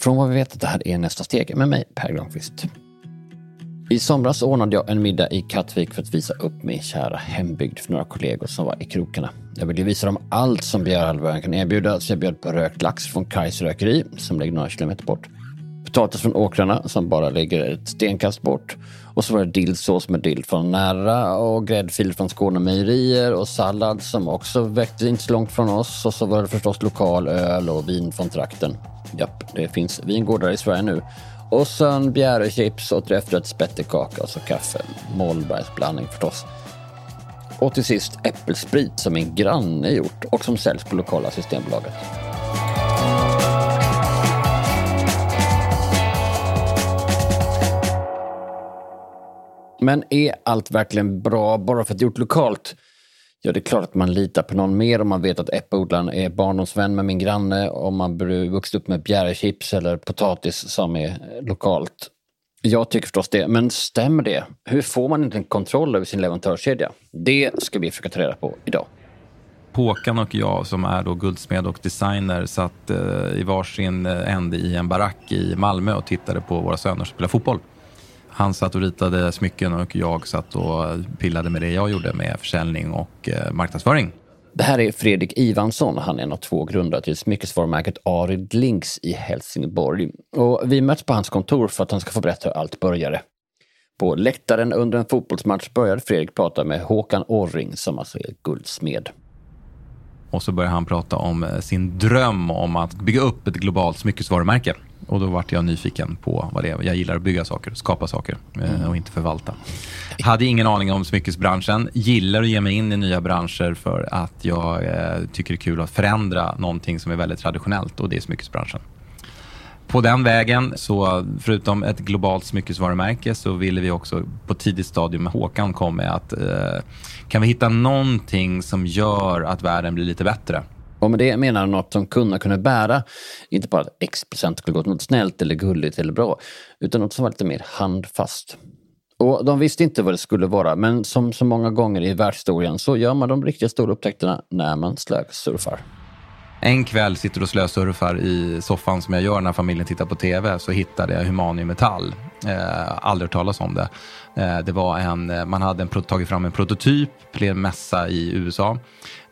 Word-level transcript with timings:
Från 0.00 0.16
vad 0.16 0.28
vi 0.28 0.34
vet 0.34 0.52
att 0.52 0.60
det 0.60 0.66
här 0.66 0.88
är 0.88 0.98
nästa 0.98 1.24
steg 1.24 1.56
med 1.56 1.68
mig, 1.68 1.84
Per 1.94 2.12
Granqvist. 2.12 2.66
I 3.90 3.98
somras 3.98 4.42
ordnade 4.42 4.76
jag 4.76 4.90
en 4.90 5.02
middag 5.02 5.28
i 5.30 5.42
Kattvik 5.42 5.94
för 5.94 6.02
att 6.02 6.14
visa 6.14 6.34
upp 6.34 6.62
min 6.62 6.82
kära 6.82 7.16
hembygd 7.16 7.78
för 7.78 7.92
några 7.92 8.04
kollegor 8.04 8.46
som 8.46 8.64
var 8.64 8.82
i 8.82 8.84
krokarna. 8.84 9.30
Jag 9.56 9.66
ville 9.66 9.82
visa 9.82 10.06
dem 10.06 10.18
allt 10.30 10.64
som 10.64 10.84
Björhalvön 10.84 11.42
kan 11.42 11.54
erbjuda 11.54 12.00
så 12.00 12.12
jag 12.12 12.18
bjöd 12.18 12.40
på 12.40 12.52
rökt 12.52 12.82
lax 12.82 13.06
från 13.06 13.24
Kajs 13.24 13.62
rökeri 13.62 14.04
som 14.16 14.40
ligger 14.40 14.52
några 14.52 14.68
kilometer 14.68 15.04
bort. 15.04 15.28
Potatis 15.84 16.20
från 16.20 16.36
åkrarna 16.36 16.88
som 16.88 17.08
bara 17.08 17.30
ligger 17.30 17.70
ett 17.74 17.88
stenkast 17.88 18.42
bort. 18.42 18.76
Och 19.14 19.24
så 19.24 19.32
var 19.32 19.44
det 19.44 19.50
dillsås 19.50 20.08
med 20.08 20.20
dill 20.20 20.44
från 20.44 20.70
Nära 20.70 21.36
och 21.36 21.66
gräddfil 21.66 22.14
från 22.14 22.28
Skåne 22.28 22.58
mejerier 22.58 23.32
och 23.32 23.48
sallad 23.48 24.02
som 24.02 24.28
också 24.28 24.62
väckte 24.62 25.08
inte 25.08 25.22
så 25.22 25.32
långt 25.32 25.52
från 25.52 25.68
oss. 25.68 26.06
Och 26.06 26.14
så 26.14 26.26
var 26.26 26.42
det 26.42 26.48
förstås 26.48 26.82
lokal 26.82 27.28
öl 27.28 27.68
och 27.68 27.88
vin 27.88 28.12
från 28.12 28.28
trakten. 28.28 28.76
Japp, 29.18 29.54
det 29.54 29.68
finns 29.68 30.00
vingårdar 30.04 30.50
i 30.50 30.56
Sverige 30.56 30.82
nu. 30.82 31.02
Och 31.50 31.68
sen 31.68 32.12
bjärechips 32.12 32.92
och 32.92 33.06
till 33.06 33.16
efterrätt 33.16 33.46
spettekaka 33.46 34.22
och 34.22 34.28
så 34.28 34.40
kaffe. 34.40 34.82
Mollbergsblandning 35.16 36.06
förstås. 36.06 36.44
Och 37.58 37.74
till 37.74 37.84
sist 37.84 38.18
äppelsprit 38.24 39.00
som 39.00 39.12
min 39.12 39.34
granne 39.34 39.90
gjort 39.90 40.24
och 40.32 40.44
som 40.44 40.56
säljs 40.56 40.84
på 40.84 40.96
lokala 40.96 41.30
Systembolaget. 41.30 41.94
Men 49.80 50.04
är 50.10 50.34
allt 50.44 50.70
verkligen 50.70 51.22
bra 51.22 51.58
bara 51.58 51.84
för 51.84 51.94
att 51.94 51.98
det 51.98 52.02
är 52.02 52.06
gjort 52.06 52.18
lokalt? 52.18 52.76
Ja, 53.42 53.52
det 53.52 53.58
är 53.58 53.62
klart 53.62 53.84
att 53.84 53.94
man 53.94 54.12
litar 54.12 54.42
på 54.42 54.56
någon 54.56 54.76
mer 54.76 55.00
om 55.00 55.08
man 55.08 55.22
vet 55.22 55.38
att 55.38 55.50
äppodlaren 55.50 56.08
är 56.08 56.30
barndomsvän 56.30 56.94
med 56.94 57.04
min 57.04 57.18
granne, 57.18 57.70
om 57.70 57.96
man 57.96 58.18
vuxit 58.50 58.74
upp 58.74 58.88
med 58.88 59.02
bjärechips 59.02 59.74
eller 59.74 59.96
potatis 59.96 60.56
som 60.56 60.96
är 60.96 61.08
eh, 61.08 61.42
lokalt. 61.42 62.10
Jag 62.62 62.90
tycker 62.90 63.06
förstås 63.06 63.28
det, 63.28 63.48
men 63.48 63.70
stämmer 63.70 64.22
det? 64.22 64.44
Hur 64.64 64.82
får 64.82 65.08
man 65.08 65.24
inte 65.24 65.38
en 65.38 65.44
kontroll 65.44 65.96
över 65.96 66.06
sin 66.06 66.20
leverantörskedja? 66.20 66.90
Det 67.12 67.62
ska 67.62 67.78
vi 67.78 67.90
försöka 67.90 68.08
ta 68.08 68.20
reda 68.20 68.36
på 68.36 68.54
idag. 68.64 68.86
Håkan 69.72 70.18
och 70.18 70.34
jag 70.34 70.66
som 70.66 70.84
är 70.84 71.02
då 71.02 71.14
guldsmed 71.14 71.66
och 71.66 71.78
designer 71.82 72.46
satt 72.46 72.90
eh, 72.90 73.40
i 73.40 73.42
varsin 73.42 74.06
eh, 74.06 74.34
ände 74.34 74.56
i 74.56 74.76
en 74.76 74.88
barack 74.88 75.32
i 75.32 75.54
Malmö 75.56 75.94
och 75.94 76.06
tittade 76.06 76.40
på 76.40 76.60
våra 76.60 76.76
söner 76.76 77.04
spela 77.04 77.28
fotboll. 77.28 77.58
Han 78.40 78.54
satt 78.54 78.74
och 78.74 78.80
ritade 78.80 79.32
smycken 79.32 79.72
och 79.72 79.96
jag 79.96 80.26
satt 80.26 80.54
och 80.56 80.84
pillade 81.18 81.50
med 81.50 81.62
det 81.62 81.70
jag 81.70 81.90
gjorde 81.90 82.12
med 82.12 82.36
försäljning 82.38 82.92
och 82.92 83.28
eh, 83.28 83.52
marknadsföring. 83.52 84.12
Det 84.52 84.62
här 84.62 84.80
är 84.80 84.92
Fredrik 84.92 85.32
Ivansson. 85.38 85.98
Han 85.98 86.18
är 86.18 86.22
en 86.22 86.32
av 86.32 86.36
två 86.36 86.64
grundare 86.64 87.00
till 87.00 87.16
smyckesvarumärket 87.16 87.98
Arid 88.04 88.54
Links 88.54 88.98
i 89.02 89.12
Helsingborg. 89.12 90.10
Och 90.36 90.62
vi 90.64 90.80
möts 90.80 91.02
på 91.02 91.12
hans 91.12 91.28
kontor 91.28 91.68
för 91.68 91.82
att 91.82 91.90
han 91.90 92.00
ska 92.00 92.10
få 92.10 92.20
berätta 92.20 92.48
hur 92.48 92.56
allt 92.56 92.80
började. 92.80 93.22
På 93.98 94.14
läktaren 94.14 94.72
under 94.72 94.98
en 94.98 95.04
fotbollsmatch 95.10 95.68
började 95.74 96.00
Fredrik 96.00 96.34
prata 96.34 96.64
med 96.64 96.80
Håkan 96.80 97.24
Orring 97.28 97.76
som 97.76 97.98
alltså 97.98 98.18
är 98.18 98.34
guldsmed. 98.42 99.08
Och 100.30 100.42
så 100.42 100.52
började 100.52 100.74
han 100.74 100.84
prata 100.84 101.16
om 101.16 101.44
eh, 101.44 101.58
sin 101.58 101.98
dröm 101.98 102.50
om 102.50 102.76
att 102.76 102.94
bygga 102.94 103.20
upp 103.20 103.48
ett 103.48 103.54
globalt 103.54 103.98
smyckesvarumärke. 103.98 104.74
Och 105.10 105.20
då 105.20 105.26
vart 105.26 105.52
jag 105.52 105.64
nyfiken 105.64 106.16
på 106.16 106.50
vad 106.52 106.64
det 106.64 106.70
är. 106.70 106.82
Jag 106.82 106.96
gillar 106.96 107.16
att 107.16 107.22
bygga 107.22 107.44
saker, 107.44 107.74
skapa 107.74 108.06
saker 108.06 108.36
eh, 108.56 108.74
mm. 108.74 108.88
och 108.88 108.96
inte 108.96 109.10
förvalta. 109.10 109.54
Hade 110.22 110.44
ingen 110.44 110.66
aning 110.66 110.92
om 110.92 111.04
smyckesbranschen. 111.04 111.88
Gillar 111.92 112.42
att 112.42 112.48
ge 112.48 112.60
mig 112.60 112.72
in 112.72 112.92
i 112.92 112.96
nya 112.96 113.20
branscher 113.20 113.74
för 113.74 114.08
att 114.12 114.44
jag 114.44 114.84
eh, 114.84 115.26
tycker 115.32 115.54
det 115.54 115.56
är 115.56 115.60
kul 115.60 115.80
att 115.80 115.90
förändra 115.90 116.54
någonting 116.58 117.00
som 117.00 117.12
är 117.12 117.16
väldigt 117.16 117.38
traditionellt 117.38 118.00
och 118.00 118.08
det 118.08 118.16
är 118.16 118.20
smyckesbranschen. 118.20 118.80
På 119.86 120.00
den 120.00 120.24
vägen, 120.24 120.72
så 120.76 121.26
förutom 121.40 121.82
ett 121.82 121.98
globalt 121.98 122.44
smyckesvarumärke 122.44 123.34
så 123.34 123.52
ville 123.52 123.80
vi 123.80 123.90
också 123.90 124.22
på 124.46 124.54
tidigt 124.54 124.86
stadium 124.86 125.22
med 125.22 125.32
Håkan 125.32 125.72
kom 125.72 125.96
med 125.96 126.14
att 126.14 126.32
eh, 126.32 126.82
kan 127.28 127.42
vi 127.42 127.48
hitta 127.48 127.68
någonting 127.68 128.62
som 128.62 128.86
gör 128.86 129.42
att 129.42 129.62
världen 129.62 129.94
blir 129.94 130.04
lite 130.04 130.24
bättre? 130.24 130.62
Och 131.00 131.10
med 131.10 131.18
det 131.18 131.36
menar 131.36 131.60
han 131.60 131.70
något 131.70 131.92
som 131.92 132.06
kunderna 132.06 132.38
kunde 132.38 132.58
bära. 132.58 133.02
Inte 133.50 133.68
bara 133.68 133.80
att 133.80 133.96
X 134.00 134.24
procent 134.24 134.58
skulle 134.58 134.74
gå 134.74 134.82
till 134.82 134.92
något 134.92 135.02
snällt 135.02 135.42
eller 135.42 135.54
gulligt 135.54 135.98
eller 135.98 136.12
bra, 136.12 136.38
utan 136.80 137.00
något 137.00 137.12
som 137.12 137.22
var 137.22 137.30
lite 137.30 137.44
mer 137.44 137.62
handfast. 137.64 138.56
Och 139.18 139.44
de 139.44 139.58
visste 139.58 139.84
inte 139.84 140.02
vad 140.02 140.14
det 140.14 140.18
skulle 140.18 140.46
vara, 140.46 140.76
men 140.76 141.04
som 141.04 141.32
så 141.32 141.44
många 141.44 141.70
gånger 141.70 142.02
i 142.02 142.14
världshistorien 142.14 142.78
så 142.78 142.96
gör 142.96 143.14
man 143.14 143.28
de 143.28 143.44
riktigt 143.44 143.70
stora 143.70 143.92
upptäckterna 143.92 144.42
när 144.50 144.76
man 144.76 144.96
slösurfar. 144.96 145.80
En 146.62 146.84
kväll 146.84 147.16
sitter 147.16 147.40
du 147.40 147.42
och 147.42 147.48
slösurfar 147.48 148.18
i 148.18 148.62
soffan 148.62 149.02
som 149.02 149.14
jag 149.14 149.22
gör 149.22 149.40
när 149.40 149.52
familjen 149.52 149.86
tittar 149.86 150.06
på 150.06 150.14
TV 150.14 150.58
så 150.58 150.72
hittade 150.72 151.14
jag 151.14 151.24
Humanium 151.24 151.68
Metall. 151.68 152.14
Eh, 152.46 153.06
aldrig 153.06 153.26
hört 153.26 153.32
talas 153.32 153.60
om 153.60 153.74
det. 153.74 153.88
Eh, 154.36 154.58
det 154.58 154.72
var 154.72 154.98
en, 154.98 155.30
eh, 155.30 155.44
man 155.44 155.62
hade 155.62 155.82
en, 155.82 155.88
tagit 155.88 156.28
fram 156.28 156.44
en 156.44 156.52
prototyp 156.52 157.10
blev 157.32 157.50
en 157.50 157.60
mässa 157.60 158.08
i 158.08 158.32
USA. 158.32 158.78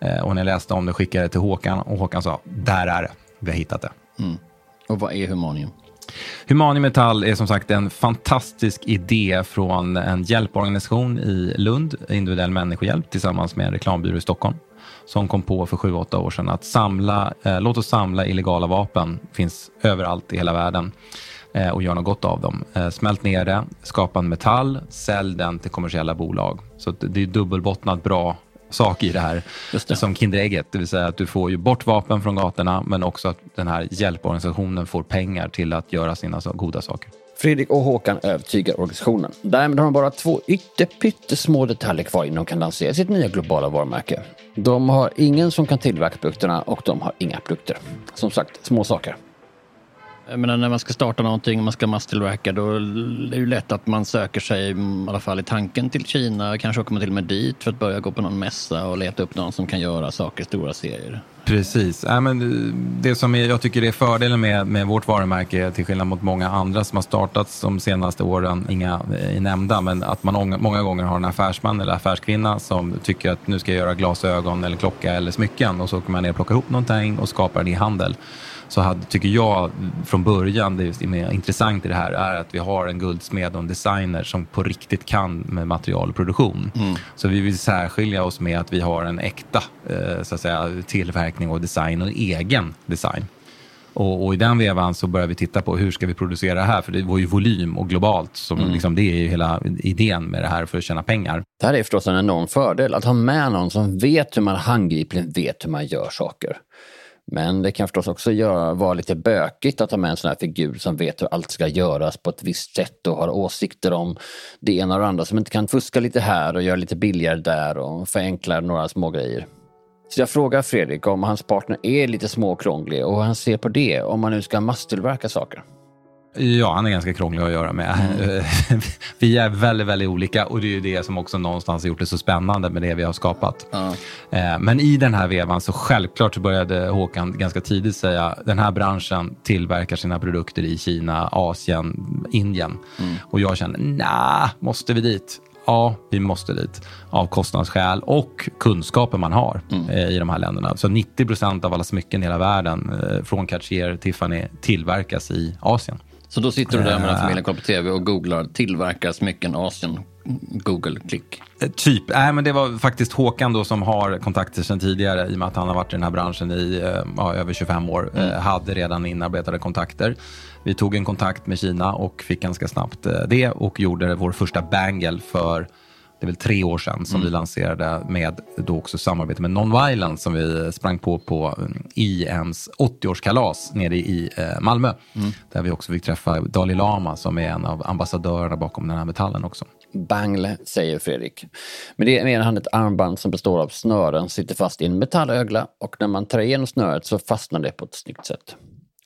Eh, 0.00 0.20
och 0.20 0.34
när 0.34 0.40
jag 0.40 0.46
läste 0.46 0.74
om 0.74 0.86
det 0.86 0.92
skickade 0.92 1.22
jag 1.22 1.30
det 1.30 1.32
till 1.32 1.40
Håkan 1.40 1.78
och 1.78 1.98
Håkan 1.98 2.22
sa, 2.22 2.40
där 2.44 2.86
är 2.86 3.02
det, 3.02 3.10
vi 3.38 3.50
har 3.50 3.58
hittat 3.58 3.82
det. 3.82 3.90
Mm. 4.18 4.36
Och 4.88 5.00
vad 5.00 5.12
är 5.12 5.28
Humanium? 5.28 5.70
Humanium 6.48 6.82
Metall 6.82 7.24
är 7.24 7.34
som 7.34 7.46
sagt 7.46 7.70
en 7.70 7.90
fantastisk 7.90 8.80
idé 8.84 9.42
från 9.46 9.96
en 9.96 10.22
hjälporganisation 10.22 11.18
i 11.18 11.54
Lund, 11.56 11.94
Individuell 12.08 12.50
människohjälp, 12.50 13.10
tillsammans 13.10 13.56
med 13.56 13.66
en 13.66 13.72
reklambyrå 13.72 14.16
i 14.16 14.20
Stockholm 14.20 14.56
som 15.06 15.28
kom 15.28 15.42
på 15.42 15.66
för 15.66 15.76
sju 15.76 15.92
åtta 15.92 16.18
år 16.18 16.30
sedan 16.30 16.48
att 16.48 16.64
samla, 16.64 17.32
eh, 17.42 17.60
låt 17.60 17.78
oss 17.78 17.86
samla 17.86 18.26
illegala 18.26 18.66
vapen, 18.66 19.18
finns 19.32 19.70
överallt 19.82 20.32
i 20.32 20.36
hela 20.36 20.52
världen 20.52 20.92
eh, 21.54 21.70
och 21.70 21.82
göra 21.82 21.94
något 21.94 22.04
gott 22.04 22.24
av 22.24 22.40
dem. 22.40 22.64
Eh, 22.74 22.88
smält 22.90 23.22
ner 23.22 23.44
det, 23.44 23.64
skapa 23.82 24.18
en 24.18 24.28
metall, 24.28 24.80
sälj 24.88 25.36
den 25.36 25.58
till 25.58 25.70
kommersiella 25.70 26.14
bolag. 26.14 26.60
Så 26.76 26.90
det 26.90 27.22
är 27.22 27.26
dubbelbottnat 27.26 28.02
bra 28.02 28.36
sak 28.70 29.02
i 29.02 29.12
det 29.12 29.20
här 29.20 29.42
det. 29.88 29.96
som 29.96 30.14
Kinderägget, 30.14 30.66
det 30.72 30.78
vill 30.78 30.88
säga 30.88 31.06
att 31.06 31.16
du 31.16 31.26
får 31.26 31.50
ju 31.50 31.56
bort 31.56 31.86
vapen 31.86 32.22
från 32.22 32.34
gatorna 32.34 32.82
men 32.86 33.02
också 33.02 33.28
att 33.28 33.38
den 33.54 33.68
här 33.68 33.88
hjälporganisationen 33.90 34.86
får 34.86 35.02
pengar 35.02 35.48
till 35.48 35.72
att 35.72 35.92
göra 35.92 36.16
sina 36.16 36.40
goda 36.54 36.82
saker. 36.82 37.10
Fredrik 37.36 37.70
och 37.70 37.80
Håkan 37.80 38.18
övertygar 38.22 38.80
organisationen. 38.80 39.32
Därmed 39.42 39.78
har 39.78 39.86
de 39.86 39.92
bara 39.92 40.10
två 40.10 40.40
ytterpyttesmå 40.46 41.66
detaljer 41.66 42.04
kvar 42.04 42.24
innan 42.24 42.36
de 42.36 42.44
kan 42.44 42.58
lansera 42.58 42.94
sitt 42.94 43.08
nya 43.08 43.28
globala 43.28 43.68
varumärke. 43.68 44.22
De 44.54 44.88
har 44.88 45.10
ingen 45.16 45.50
som 45.50 45.66
kan 45.66 45.78
tillverka 45.78 46.18
produkterna 46.18 46.62
och 46.62 46.82
de 46.84 47.00
har 47.00 47.12
inga 47.18 47.40
produkter. 47.40 47.76
Som 48.14 48.30
sagt, 48.30 48.66
små 48.66 48.84
saker. 48.84 49.16
Jag 50.30 50.40
menar, 50.40 50.56
när 50.56 50.68
man 50.68 50.78
ska 50.78 50.92
starta 50.92 51.22
någonting, 51.22 51.62
man 51.62 51.72
ska 51.72 51.86
masstillverka, 51.86 52.52
då 52.52 52.76
är 52.76 53.40
det 53.40 53.46
lätt 53.46 53.72
att 53.72 53.86
man 53.86 54.04
söker 54.04 54.40
sig, 54.40 54.70
mm, 54.70 55.04
i 55.06 55.08
alla 55.08 55.20
fall 55.20 55.40
i 55.40 55.42
tanken, 55.42 55.90
till 55.90 56.04
Kina. 56.04 56.58
Kanske 56.58 56.80
åker 56.80 56.92
man 56.92 57.00
till 57.00 57.08
och 57.08 57.14
med 57.14 57.24
dit 57.24 57.64
för 57.64 57.70
att 57.70 57.78
börja 57.78 58.00
gå 58.00 58.10
på 58.10 58.22
någon 58.22 58.38
mässa 58.38 58.86
och 58.86 58.98
leta 58.98 59.22
upp 59.22 59.34
någon 59.34 59.52
som 59.52 59.66
kan 59.66 59.80
göra 59.80 60.10
saker 60.10 60.42
i 60.42 60.44
stora 60.44 60.74
serier. 60.74 61.22
Precis. 61.44 62.04
Äh, 62.04 62.20
men 62.20 62.42
eh, 62.42 62.74
det 63.00 63.14
som 63.14 63.34
jag 63.34 63.60
tycker 63.60 63.84
är 63.84 63.92
fördelen 63.92 64.40
med, 64.40 64.66
med 64.66 64.86
vårt 64.86 65.08
varumärke, 65.08 65.70
till 65.70 65.84
skillnad 65.84 66.06
mot 66.06 66.22
många 66.22 66.48
andra 66.48 66.84
som 66.84 66.96
har 66.96 67.02
startats 67.02 67.60
de 67.60 67.80
senaste 67.80 68.22
åren, 68.22 68.66
inga 68.70 69.00
eh, 69.12 69.36
är 69.36 69.40
nämnda, 69.40 69.80
men 69.80 70.02
att 70.02 70.22
man 70.22 70.56
många 70.60 70.82
gånger 70.82 71.04
har 71.04 71.16
en 71.16 71.24
affärsman 71.24 71.80
eller 71.80 71.92
affärskvinna 71.92 72.58
som 72.58 72.94
tycker 73.02 73.30
att 73.30 73.46
nu 73.46 73.58
ska 73.58 73.72
jag 73.72 73.78
göra 73.78 73.94
glasögon 73.94 74.64
eller 74.64 74.76
klocka 74.76 75.14
eller 75.14 75.30
smycken 75.30 75.80
och 75.80 75.90
så 75.90 75.98
åker 75.98 76.10
man 76.10 76.22
ner 76.22 76.30
och 76.30 76.36
plockar 76.36 76.54
ihop 76.54 76.70
någonting 76.70 77.18
och 77.18 77.28
skapar 77.28 77.60
en 77.60 77.68
e-handel 77.68 78.16
så 78.68 78.80
hade, 78.80 79.02
tycker 79.02 79.28
jag 79.28 79.70
från 80.06 80.24
början, 80.24 80.76
det 80.76 80.92
som 80.92 81.14
är 81.14 81.32
intressant 81.32 81.84
i 81.84 81.88
det 81.88 81.94
här, 81.94 82.12
är 82.12 82.40
att 82.40 82.54
vi 82.54 82.58
har 82.58 82.86
en 82.86 82.98
guldsmed 82.98 83.54
och 83.54 83.62
en 83.62 83.68
designer 83.68 84.22
som 84.22 84.46
på 84.46 84.62
riktigt 84.62 85.04
kan 85.04 85.38
med 85.38 85.66
material 85.66 86.08
och 86.08 86.16
produktion. 86.16 86.72
Mm. 86.74 86.94
Så 87.16 87.28
vi 87.28 87.40
vill 87.40 87.58
särskilja 87.58 88.24
oss 88.24 88.40
med 88.40 88.60
att 88.60 88.72
vi 88.72 88.80
har 88.80 89.04
en 89.04 89.18
äkta 89.18 89.62
eh, 89.90 90.22
så 90.22 90.34
att 90.34 90.40
säga, 90.40 90.82
tillverkning 90.86 91.50
och 91.50 91.60
design 91.60 92.02
och 92.02 92.08
en 92.08 92.14
egen 92.14 92.74
design. 92.86 93.24
Och, 93.98 94.26
och, 94.26 94.34
i 94.34 94.36
den 94.36 94.58
vevan 94.58 94.94
så 94.94 95.06
börjar 95.06 95.26
vi 95.26 95.34
titta 95.34 95.62
på 95.62 95.76
hur 95.76 95.90
ska 95.90 96.06
vi 96.06 96.14
producera 96.14 96.62
här? 96.62 96.82
För 96.82 96.92
det 96.92 97.02
var 97.02 97.18
ju 97.18 97.26
volym 97.26 97.78
och 97.78 97.88
globalt. 97.88 98.36
Som 98.36 98.58
mm. 98.58 98.72
liksom, 98.72 98.94
det 98.94 99.02
är 99.02 99.14
ju 99.14 99.28
hela 99.28 99.60
idén 99.78 100.24
med 100.24 100.42
det 100.42 100.48
här 100.48 100.66
för 100.66 100.78
att 100.78 100.84
tjäna 100.84 101.02
pengar. 101.02 101.42
Det 101.60 101.66
här 101.66 101.74
är 101.74 101.82
förstås 101.82 102.06
en 102.06 102.18
enorm 102.18 102.48
fördel, 102.48 102.94
att 102.94 103.04
ha 103.04 103.12
med 103.12 103.52
någon 103.52 103.70
som 103.70 103.98
vet 103.98 104.36
hur 104.36 104.42
man 104.42 104.56
handgripligen 104.56 105.30
vet 105.30 105.64
hur 105.64 105.70
man 105.70 105.86
gör 105.86 106.08
saker. 106.10 106.56
Men 107.30 107.62
det 107.62 107.72
kan 107.72 107.88
förstås 107.88 108.08
också 108.08 108.32
göra, 108.32 108.74
vara 108.74 108.94
lite 108.94 109.14
bökigt 109.14 109.80
att 109.80 109.90
ha 109.90 109.98
med 109.98 110.10
en 110.10 110.16
sån 110.16 110.28
här 110.28 110.36
figur 110.40 110.74
som 110.74 110.96
vet 110.96 111.22
hur 111.22 111.28
allt 111.30 111.50
ska 111.50 111.66
göras 111.66 112.16
på 112.16 112.30
ett 112.30 112.42
visst 112.42 112.76
sätt 112.76 113.06
och 113.06 113.16
har 113.16 113.28
åsikter 113.28 113.92
om 113.92 114.16
det 114.60 114.72
ena 114.72 114.94
och 114.94 115.00
det 115.00 115.06
andra 115.06 115.24
som 115.24 115.38
inte 115.38 115.50
kan 115.50 115.68
fuska 115.68 116.00
lite 116.00 116.20
här 116.20 116.56
och 116.56 116.62
göra 116.62 116.76
lite 116.76 116.96
billigare 116.96 117.40
där 117.40 117.78
och 117.78 118.08
förenkla 118.08 118.60
några 118.60 118.88
små 118.88 119.10
grejer. 119.10 119.46
Så 120.08 120.20
jag 120.20 120.30
frågar 120.30 120.62
Fredrik 120.62 121.06
om 121.06 121.22
hans 121.22 121.42
partner 121.42 121.78
är 121.82 122.08
lite 122.08 122.28
småkrånglig 122.28 123.06
och 123.06 123.14
hur 123.14 123.22
han 123.22 123.34
ser 123.34 123.56
på 123.56 123.68
det 123.68 124.02
om 124.02 124.20
man 124.20 124.32
nu 124.32 124.42
ska 124.42 124.60
masstillverka 124.60 125.28
saker. 125.28 125.64
Ja, 126.38 126.74
han 126.74 126.86
är 126.86 126.90
ganska 126.90 127.14
krånglig 127.14 127.42
att 127.42 127.50
göra 127.50 127.72
med. 127.72 127.94
Mm. 128.20 128.80
vi 129.18 129.38
är 129.38 129.48
väldigt, 129.48 129.86
väldigt 129.86 130.08
olika 130.08 130.46
och 130.46 130.60
det 130.60 130.66
är 130.66 130.70
ju 130.70 130.80
det 130.80 131.06
som 131.06 131.18
också 131.18 131.38
någonstans 131.38 131.82
har 131.82 131.88
gjort 131.88 131.98
det 131.98 132.06
så 132.06 132.18
spännande 132.18 132.70
med 132.70 132.82
det 132.82 132.94
vi 132.94 133.02
har 133.02 133.12
skapat. 133.12 133.66
Mm. 134.30 134.64
Men 134.64 134.80
i 134.80 134.96
den 134.96 135.14
här 135.14 135.28
vevan 135.28 135.60
så 135.60 135.72
självklart 135.72 136.34
så 136.34 136.40
började 136.40 136.88
Håkan 136.88 137.38
ganska 137.38 137.60
tidigt 137.60 137.96
säga 137.96 138.38
den 138.46 138.58
här 138.58 138.70
branschen 138.70 139.34
tillverkar 139.42 139.96
sina 139.96 140.18
produkter 140.18 140.62
i 140.62 140.78
Kina, 140.78 141.28
Asien, 141.32 142.16
Indien. 142.32 142.78
Mm. 142.98 143.14
Och 143.22 143.40
jag 143.40 143.56
kände, 143.56 143.78
nej, 143.78 144.48
måste 144.60 144.94
vi 144.94 145.00
dit? 145.00 145.40
Ja, 145.68 145.94
vi 146.10 146.20
måste 146.20 146.52
dit 146.52 146.80
av 147.10 147.26
kostnadsskäl 147.26 148.02
och 148.02 148.48
kunskapen 148.60 149.20
man 149.20 149.32
har 149.32 149.60
mm. 149.70 149.88
Eh, 149.88 150.08
i 150.08 150.18
de 150.18 150.28
här 150.28 150.38
länderna. 150.38 150.76
Så 150.76 150.88
90 150.88 151.26
procent 151.26 151.64
av 151.64 151.74
alla 151.74 151.84
smycken 151.84 152.22
i 152.22 152.26
hela 152.26 152.38
världen, 152.38 153.00
eh, 153.02 153.24
från 153.24 153.46
Cartier, 153.46 153.96
Tiffany, 153.96 154.44
tillverkas 154.60 155.30
i 155.30 155.56
Asien. 155.60 155.98
Så 156.28 156.40
då 156.40 156.52
sitter 156.52 156.78
du 156.78 156.84
där 156.84 156.98
med 156.98 157.08
den 157.08 157.18
familjen 157.18 157.44
kollar 157.44 157.58
på 157.60 157.64
tv 157.64 157.90
och 157.90 158.06
googlar 158.06 158.44
tillverkar 158.44 159.12
smycken 159.12 159.54
Asien, 159.54 160.00
Google-klick? 160.50 161.42
Eh, 161.60 161.70
typ. 161.70 162.02
Nej, 162.08 162.32
men 162.32 162.44
det 162.44 162.52
var 162.52 162.78
faktiskt 162.78 163.12
Håkan 163.12 163.52
då 163.52 163.64
som 163.64 163.82
har 163.82 164.18
kontakter 164.18 164.62
sedan 164.62 164.80
tidigare 164.80 165.28
i 165.28 165.34
och 165.34 165.38
med 165.38 165.48
att 165.48 165.56
han 165.56 165.68
har 165.68 165.74
varit 165.74 165.92
i 165.92 165.96
den 165.96 166.02
här 166.02 166.10
branschen 166.10 166.50
i 166.50 166.82
ja, 167.16 167.34
över 167.34 167.52
25 167.52 167.90
år. 167.90 168.10
Mm. 168.14 168.40
hade 168.40 168.74
redan 168.74 169.06
inarbetade 169.06 169.58
kontakter. 169.58 170.16
Vi 170.64 170.74
tog 170.74 170.94
en 170.94 171.04
kontakt 171.04 171.46
med 171.46 171.58
Kina 171.58 171.92
och 171.92 172.22
fick 172.22 172.42
ganska 172.42 172.68
snabbt 172.68 173.06
det 173.28 173.50
och 173.50 173.80
gjorde 173.80 174.14
vår 174.14 174.32
första 174.32 174.62
bangle 174.62 175.20
för 175.32 175.68
det 176.20 176.24
är 176.24 176.26
väl 176.26 176.36
tre 176.36 176.64
år 176.64 176.78
sedan 176.78 177.06
som 177.06 177.16
mm. 177.16 177.26
vi 177.26 177.30
lanserade 177.30 178.06
med 178.08 178.40
då 178.56 178.78
också 178.78 178.98
samarbete 178.98 179.42
med 179.42 179.50
Nonviolence 179.50 180.22
som 180.22 180.32
vi 180.32 180.72
sprang 180.72 180.98
på 180.98 181.18
på 181.18 181.58
INs 181.94 182.70
80-årskalas 182.78 183.74
nere 183.74 183.96
i 183.96 184.30
eh, 184.36 184.60
Malmö. 184.60 184.92
Mm. 185.12 185.30
Där 185.52 185.62
vi 185.62 185.70
också 185.70 185.92
fick 185.92 186.02
träffa 186.02 186.40
Dalai 186.40 186.74
Lama 186.74 187.16
som 187.16 187.38
är 187.38 187.48
en 187.48 187.64
av 187.64 187.82
ambassadörerna 187.86 188.56
bakom 188.56 188.88
den 188.88 188.98
här 188.98 189.04
metallen 189.04 189.44
också. 189.44 189.64
Bangle, 189.92 190.56
säger 190.64 190.98
Fredrik. 190.98 191.44
Men 191.96 192.06
det 192.06 192.24
menar 192.24 192.44
han 192.44 192.56
ett 192.56 192.66
armband 192.72 193.18
som 193.18 193.30
består 193.30 193.60
av 193.60 193.68
snören, 193.68 194.28
sitter 194.28 194.54
fast 194.54 194.82
i 194.82 194.86
en 194.86 194.98
metallögla 194.98 195.66
och 195.80 195.96
när 196.00 196.08
man 196.08 196.26
tar 196.26 196.38
igenom 196.38 196.66
snöret 196.66 197.06
så 197.06 197.18
fastnar 197.18 197.60
det 197.60 197.72
på 197.72 197.84
ett 197.84 197.94
snyggt 197.94 198.26
sätt. 198.26 198.56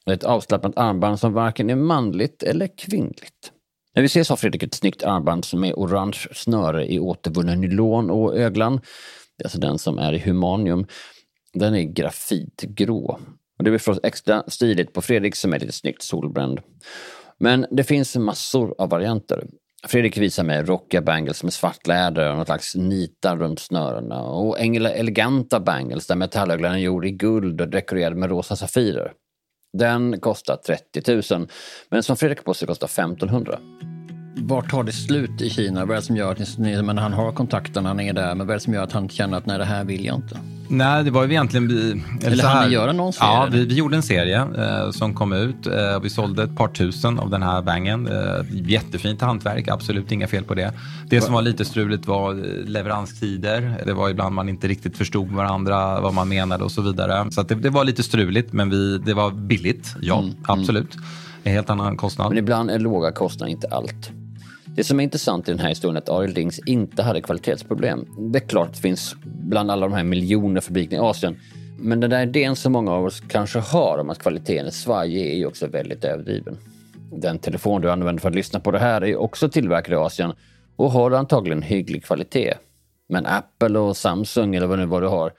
Är 0.06 0.12
ett 0.12 0.24
avslappnat 0.24 0.72
armband 0.76 1.20
som 1.20 1.32
varken 1.32 1.70
är 1.70 1.76
manligt 1.76 2.42
eller 2.42 2.68
kvinnligt. 2.78 3.52
När 3.94 4.02
vi 4.02 4.06
ses 4.06 4.28
har 4.28 4.36
Fredrik 4.36 4.62
ett 4.62 4.74
snyggt 4.74 5.02
armband 5.02 5.44
som 5.44 5.64
är 5.64 5.72
orange 5.72 6.28
snöre 6.32 6.92
i 6.92 6.98
återvunnen 6.98 7.60
nylon 7.60 8.10
och 8.10 8.38
öglan. 8.38 8.80
Det 9.38 9.42
är 9.42 9.46
alltså 9.46 9.58
den 9.58 9.78
som 9.78 9.98
är 9.98 10.12
i 10.12 10.18
humanium. 10.18 10.86
Den 11.52 11.74
är 11.74 11.82
grafitgrå. 11.82 13.18
Och 13.58 13.64
det 13.64 13.70
blir 13.70 13.78
förstås 13.78 14.00
extra 14.02 14.44
stiligt 14.48 14.92
på 14.92 15.02
Fredrik 15.02 15.36
som 15.36 15.52
är 15.52 15.58
lite 15.58 15.72
snyggt 15.72 16.02
solbränd. 16.02 16.60
Men 17.38 17.66
det 17.70 17.84
finns 17.84 18.16
massor 18.16 18.74
av 18.78 18.88
varianter. 18.88 19.46
Fredrik 19.86 20.16
visar 20.16 20.44
mig 20.44 20.62
rockiga 20.62 21.02
bangles 21.02 21.42
med 21.42 21.52
svart 21.52 21.86
läder 21.86 22.30
och 22.30 22.36
något 22.36 22.46
slags 22.46 22.74
nitar 22.74 23.36
runt 23.36 23.58
snörena 23.58 24.22
och 24.22 24.60
eleganta 24.60 25.60
bangles 25.60 26.06
där 26.06 26.16
metallöglan 26.16 26.74
är 26.74 26.78
gjord 26.78 27.04
i 27.04 27.10
guld 27.10 27.60
och 27.60 27.68
dekorerad 27.68 28.16
med 28.16 28.30
rosa 28.30 28.56
safirer. 28.56 29.12
Den 29.72 30.20
kostar 30.20 30.56
30 30.56 31.36
000, 31.36 31.48
men 31.88 32.02
som 32.02 32.16
Fredrik 32.16 32.44
på 32.44 32.54
sig 32.54 32.68
kostar 32.68 32.86
1500. 32.86 33.58
Vart 34.36 34.70
tar 34.70 34.82
det 34.82 34.92
slut 34.92 35.42
i 35.42 35.50
Kina? 35.50 35.84
Vad 35.84 35.90
är 35.90 36.00
det 36.00 36.06
som 36.06 36.16
gör 36.16 36.32
att 36.32 36.58
ni, 36.58 36.82
men 36.82 36.98
han 36.98 37.12
har 37.12 37.32
kontakten, 37.32 37.86
han 37.86 38.00
är 38.00 38.12
där, 38.12 38.34
men 38.34 38.46
vad 38.46 38.50
är 38.50 38.54
det 38.54 38.60
som 38.60 38.74
gör 38.74 38.82
att 38.82 38.92
han 38.92 39.08
känner 39.08 39.38
att 39.38 39.46
nej, 39.46 39.58
det 39.58 39.64
här 39.64 39.84
vill 39.84 40.04
jag 40.04 40.16
inte? 40.16 40.40
Nej, 40.72 41.04
det 41.04 41.10
var 41.10 41.24
ju 41.24 41.30
egentligen... 41.30 41.70
Eller, 41.70 42.32
eller 42.32 42.44
han 42.44 42.72
göra 42.72 42.92
någon 42.92 43.12
serie? 43.12 43.30
Ja, 43.30 43.48
vi, 43.52 43.64
vi, 43.64 43.74
gjorde 43.74 43.96
en 43.96 44.02
serie 44.02 44.40
eh, 44.40 44.90
som 44.90 45.14
kom 45.14 45.32
ut. 45.32 45.66
Eh, 45.66 46.00
vi 46.02 46.10
sålde 46.10 46.42
ett 46.42 46.56
par 46.56 46.68
tusen 46.68 47.18
av 47.18 47.30
den 47.30 47.42
här 47.42 47.62
bangen. 47.62 48.06
Eh, 48.06 48.44
jättefint 48.50 49.20
hantverk, 49.20 49.68
absolut 49.68 50.12
inga 50.12 50.26
fel 50.26 50.44
på 50.44 50.54
det. 50.54 50.72
Det 51.08 51.20
som 51.20 51.34
var 51.34 51.42
lite 51.42 51.64
struligt 51.64 52.06
var 52.06 52.34
eh, 52.34 52.64
leveranstider. 52.64 53.74
Det 53.86 53.92
var 53.92 54.10
ibland 54.10 54.34
man 54.34 54.48
inte 54.48 54.68
riktigt 54.68 54.96
förstod 54.96 55.30
varandra, 55.30 56.00
vad 56.00 56.14
man 56.14 56.28
menade 56.28 56.64
och 56.64 56.72
så 56.72 56.82
vidare. 56.82 57.30
Så 57.30 57.42
det, 57.42 57.54
det, 57.54 57.70
var 57.70 57.84
lite 57.84 58.02
struligt, 58.02 58.52
men 58.52 58.70
vi, 58.70 58.98
det 58.98 59.14
var 59.14 59.30
billigt. 59.30 59.94
Ja, 60.00 60.18
mm, 60.18 60.30
mm. 60.30 60.42
absolut. 60.42 60.94
Mm. 60.94 61.06
En 61.42 61.52
helt 61.52 61.70
annan 61.70 61.96
kostnad. 61.96 62.28
Men 62.28 62.38
ibland 62.38 62.70
är 62.70 62.78
låga 62.78 63.12
kostnader 63.12 63.52
inte 63.52 63.68
allt. 63.70 64.10
Det 64.74 64.84
som 64.84 65.00
är 65.00 65.04
intressant 65.04 65.48
i 65.48 65.52
den 65.52 65.60
här 65.60 65.68
historien 65.68 65.96
är 65.96 66.00
att 66.00 66.08
Ariel 66.08 66.34
Dings 66.34 66.60
inte 66.66 67.02
hade 67.02 67.20
kvalitetsproblem. 67.20 68.06
Det 68.18 68.38
är 68.38 68.48
klart 68.48 68.68
att 68.68 68.74
det 68.74 68.80
finns 68.80 69.14
bland 69.22 69.70
alla 69.70 69.88
de 69.88 69.94
här 69.94 70.04
miljoner 70.04 70.60
fabrikerna 70.60 71.02
i 71.02 71.06
Asien. 71.06 71.36
Men 71.78 72.00
den 72.00 72.10
där 72.10 72.22
idén 72.22 72.56
som 72.56 72.72
många 72.72 72.92
av 72.92 73.04
oss 73.04 73.20
kanske 73.28 73.58
har 73.58 73.98
om 73.98 74.10
att 74.10 74.18
kvaliteten 74.18 74.66
är 74.66 74.70
svajig 74.70 75.26
är 75.26 75.36
ju 75.36 75.46
också 75.46 75.66
väldigt 75.66 76.04
överdriven. 76.04 76.58
Den 77.12 77.38
telefon 77.38 77.80
du 77.80 77.90
använder 77.90 78.20
för 78.20 78.28
att 78.28 78.34
lyssna 78.34 78.60
på 78.60 78.70
det 78.70 78.78
här 78.78 79.04
är 79.04 79.16
också 79.16 79.48
tillverkad 79.48 79.92
i 79.92 79.96
Asien 79.96 80.32
och 80.76 80.90
har 80.90 81.10
antagligen 81.10 81.62
hygglig 81.62 82.04
kvalitet. 82.04 82.54
Men 83.08 83.26
Apple 83.26 83.78
och 83.78 83.96
Samsung 83.96 84.54
eller 84.54 84.66
vad 84.66 84.78
nu 84.78 84.86
vad 84.86 85.02
du 85.02 85.08
har 85.08 85.32